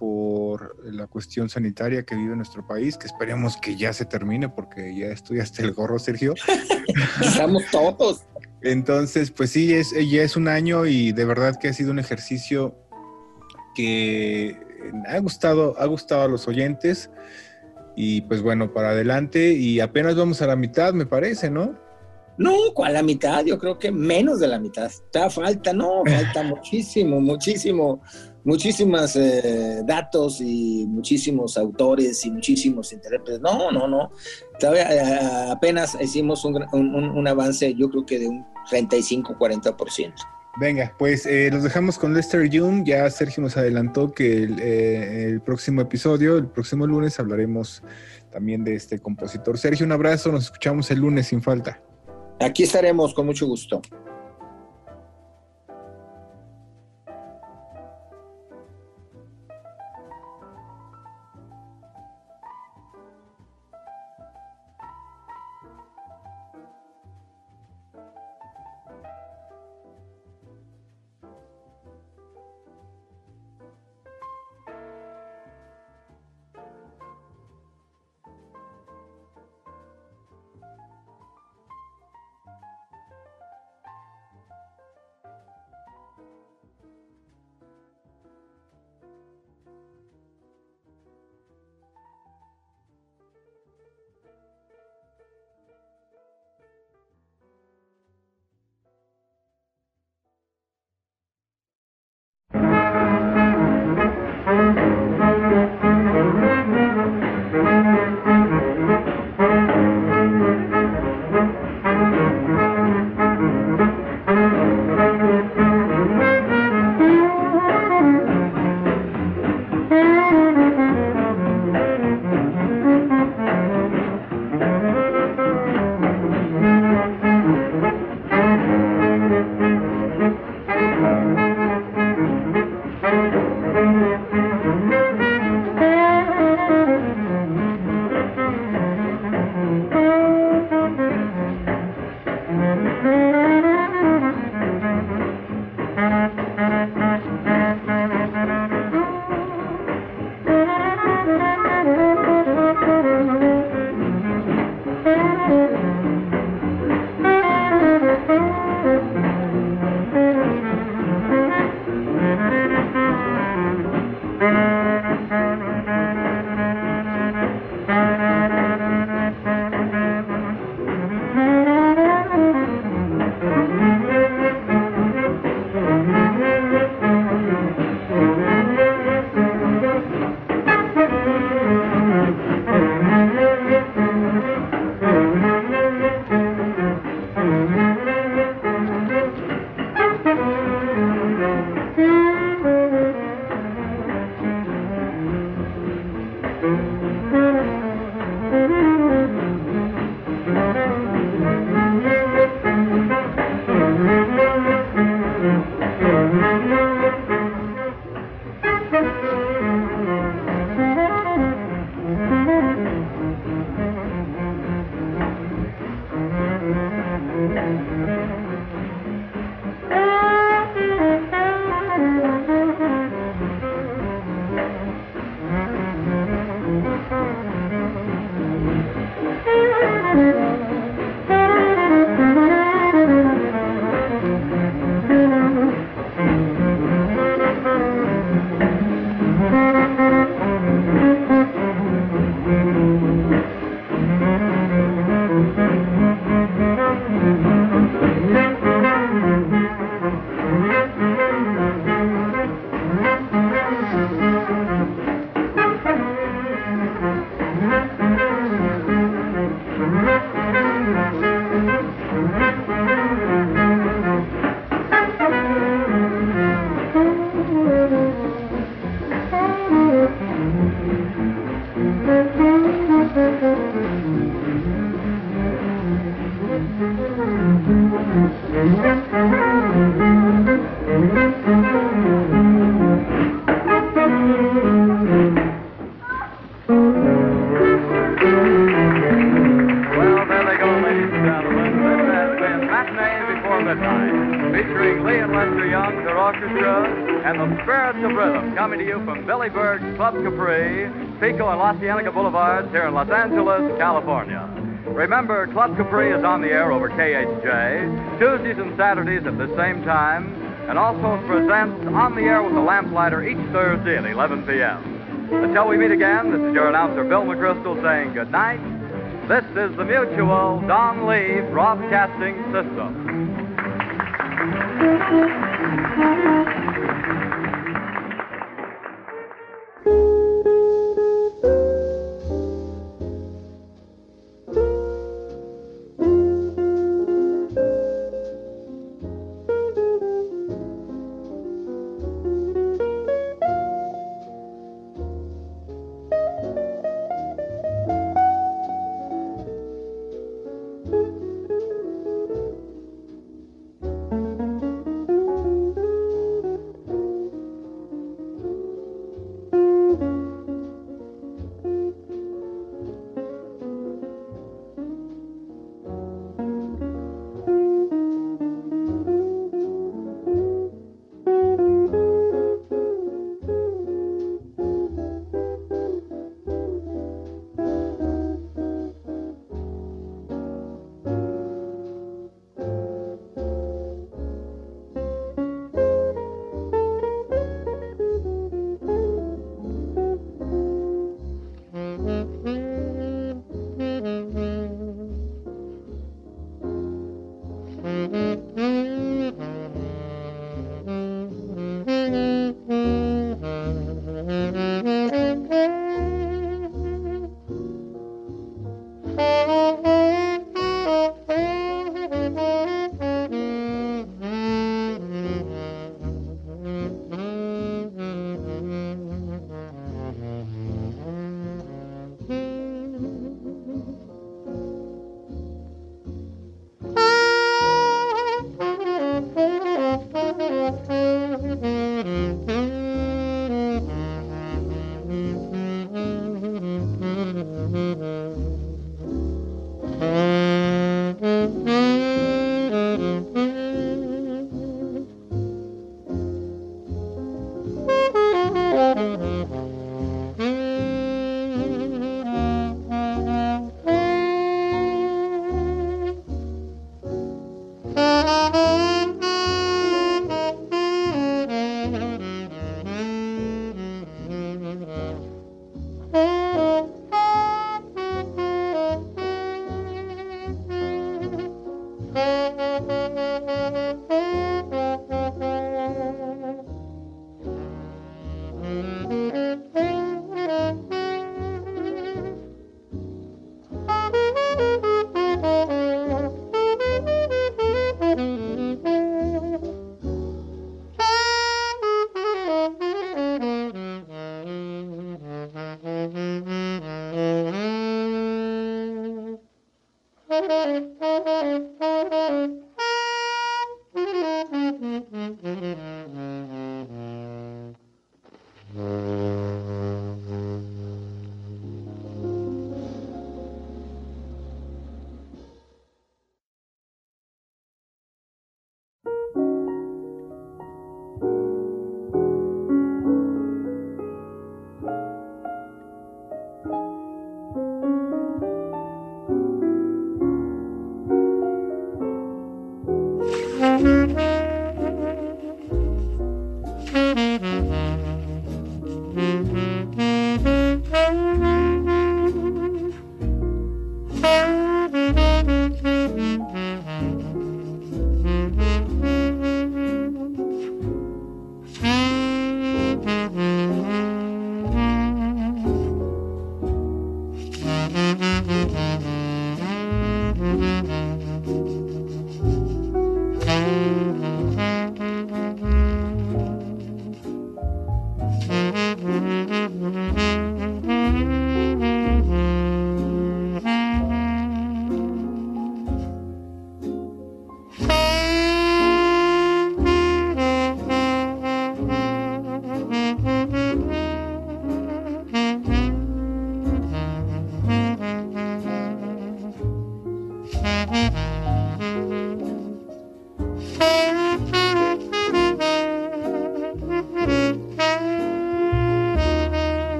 por 0.00 0.76
la 0.84 1.06
cuestión 1.06 1.48
sanitaria 1.48 2.04
que 2.04 2.16
vive 2.16 2.34
nuestro 2.34 2.66
país, 2.66 2.98
que 2.98 3.06
esperemos 3.06 3.56
que 3.56 3.76
ya 3.76 3.92
se 3.92 4.04
termine 4.04 4.48
porque 4.48 4.94
ya 4.96 5.06
estoy 5.06 5.38
hasta 5.38 5.62
el 5.62 5.72
gorro, 5.72 5.98
Sergio. 5.98 6.34
Estamos 7.22 7.64
todos. 7.70 8.24
Entonces, 8.62 9.30
pues 9.30 9.50
sí, 9.50 9.72
es, 9.74 9.92
ya 9.92 10.22
es 10.22 10.36
un 10.36 10.48
año 10.48 10.86
y 10.86 11.12
de 11.12 11.24
verdad 11.24 11.56
que 11.58 11.68
ha 11.68 11.72
sido 11.72 11.92
un 11.92 12.00
ejercicio 12.00 12.74
que 13.76 14.65
ha 15.08 15.18
gustado, 15.18 15.74
ha 15.78 15.86
gustado 15.86 16.22
a 16.22 16.28
los 16.28 16.48
oyentes. 16.48 17.10
Y 17.94 18.20
pues 18.22 18.42
bueno, 18.42 18.72
para 18.72 18.90
adelante. 18.90 19.52
Y 19.52 19.80
apenas 19.80 20.16
vamos 20.16 20.42
a 20.42 20.46
la 20.46 20.56
mitad, 20.56 20.92
me 20.92 21.06
parece, 21.06 21.50
¿no? 21.50 21.86
No, 22.38 22.54
¿cuál 22.74 22.92
la 22.92 23.02
mitad? 23.02 23.44
Yo 23.44 23.58
creo 23.58 23.78
que 23.78 23.90
menos 23.90 24.40
de 24.40 24.48
la 24.48 24.58
mitad. 24.58 24.86
Está 24.86 25.30
falta, 25.30 25.72
no, 25.72 26.02
falta 26.06 26.42
muchísimo, 26.42 27.20
muchísimo, 27.20 28.02
muchísimos 28.44 29.16
eh, 29.16 29.82
datos 29.84 30.40
y 30.40 30.84
muchísimos 30.86 31.56
autores 31.56 32.24
y 32.26 32.30
muchísimos 32.30 32.92
intérpretes. 32.92 33.40
No, 33.40 33.70
no, 33.70 33.88
no. 33.88 34.10
Todavía 34.60 34.94
eh, 34.94 35.50
apenas 35.50 35.96
hicimos 36.00 36.44
un, 36.44 36.62
un, 36.72 37.28
avance, 37.28 37.74
yo 37.74 37.88
creo 37.88 38.04
que 38.04 38.18
de 38.18 38.28
un 38.28 38.44
35-40%. 38.70 40.12
Venga, 40.58 40.94
pues 40.98 41.26
eh, 41.26 41.50
los 41.52 41.62
dejamos 41.62 41.98
con 41.98 42.14
Lester 42.14 42.48
Young. 42.48 42.84
Ya 42.84 43.08
Sergio 43.10 43.42
nos 43.42 43.58
adelantó 43.58 44.12
que 44.12 44.44
eh, 44.44 45.24
el, 45.28 45.42
próximo 45.42 45.82
episodio, 45.82 46.38
el 46.38 46.46
próximo 46.46 46.86
lunes, 46.86 47.20
hablaremos 47.20 47.82
también 48.30 48.64
de 48.64 48.74
este 48.74 48.98
compositor. 48.98 49.58
Sergio, 49.58 49.84
un 49.84 49.92
abrazo. 49.92 50.32
Nos 50.32 50.44
escuchamos 50.44 50.90
el 50.90 51.00
lunes 51.00 51.26
sin 51.26 51.42
falta. 51.42 51.82
Aquí 52.40 52.62
estaremos 52.62 53.12
con 53.12 53.26
mucho 53.26 53.46
gusto. 53.46 53.82
Billy 299.26 299.50
Club 299.50 300.14
Capri, 300.22 300.88
Pico 301.18 301.48
and 301.50 301.58
La 301.58 301.72
Cienega 301.72 302.12
Boulevards 302.12 302.70
here 302.70 302.86
in 302.86 302.94
Los 302.94 303.10
Angeles, 303.10 303.76
California. 303.76 304.48
Remember, 304.86 305.48
Club 305.48 305.76
Capri 305.76 306.12
is 306.12 306.22
on 306.22 306.40
the 306.40 306.46
air 306.46 306.70
over 306.70 306.88
KHJ, 306.88 308.18
Tuesdays 308.20 308.56
and 308.56 308.76
Saturdays 308.76 309.26
at 309.26 309.36
the 309.36 309.48
same 309.56 309.82
time, 309.82 310.32
and 310.68 310.78
also 310.78 311.20
presents 311.26 311.84
On 311.88 312.14
the 312.14 312.22
Air 312.22 312.40
with 312.40 312.54
the 312.54 312.60
Lamplighter 312.60 313.24
each 313.24 313.44
Thursday 313.50 313.96
at 313.96 314.06
11 314.06 314.46
p.m. 314.46 315.32
Until 315.32 315.66
we 315.66 315.76
meet 315.76 315.90
again, 315.90 316.30
this 316.30 316.40
is 316.40 316.54
your 316.54 316.68
announcer, 316.68 317.02
Bill 317.02 317.22
McChrystal, 317.22 317.82
saying 317.82 318.14
good 318.14 318.30
night. 318.30 318.60
This 319.26 319.44
is 319.56 319.76
the 319.76 319.84
Mutual 319.84 320.62
Don 320.68 321.08
Lee 321.08 321.40
Broadcasting 321.50 322.36
System. 322.52 323.26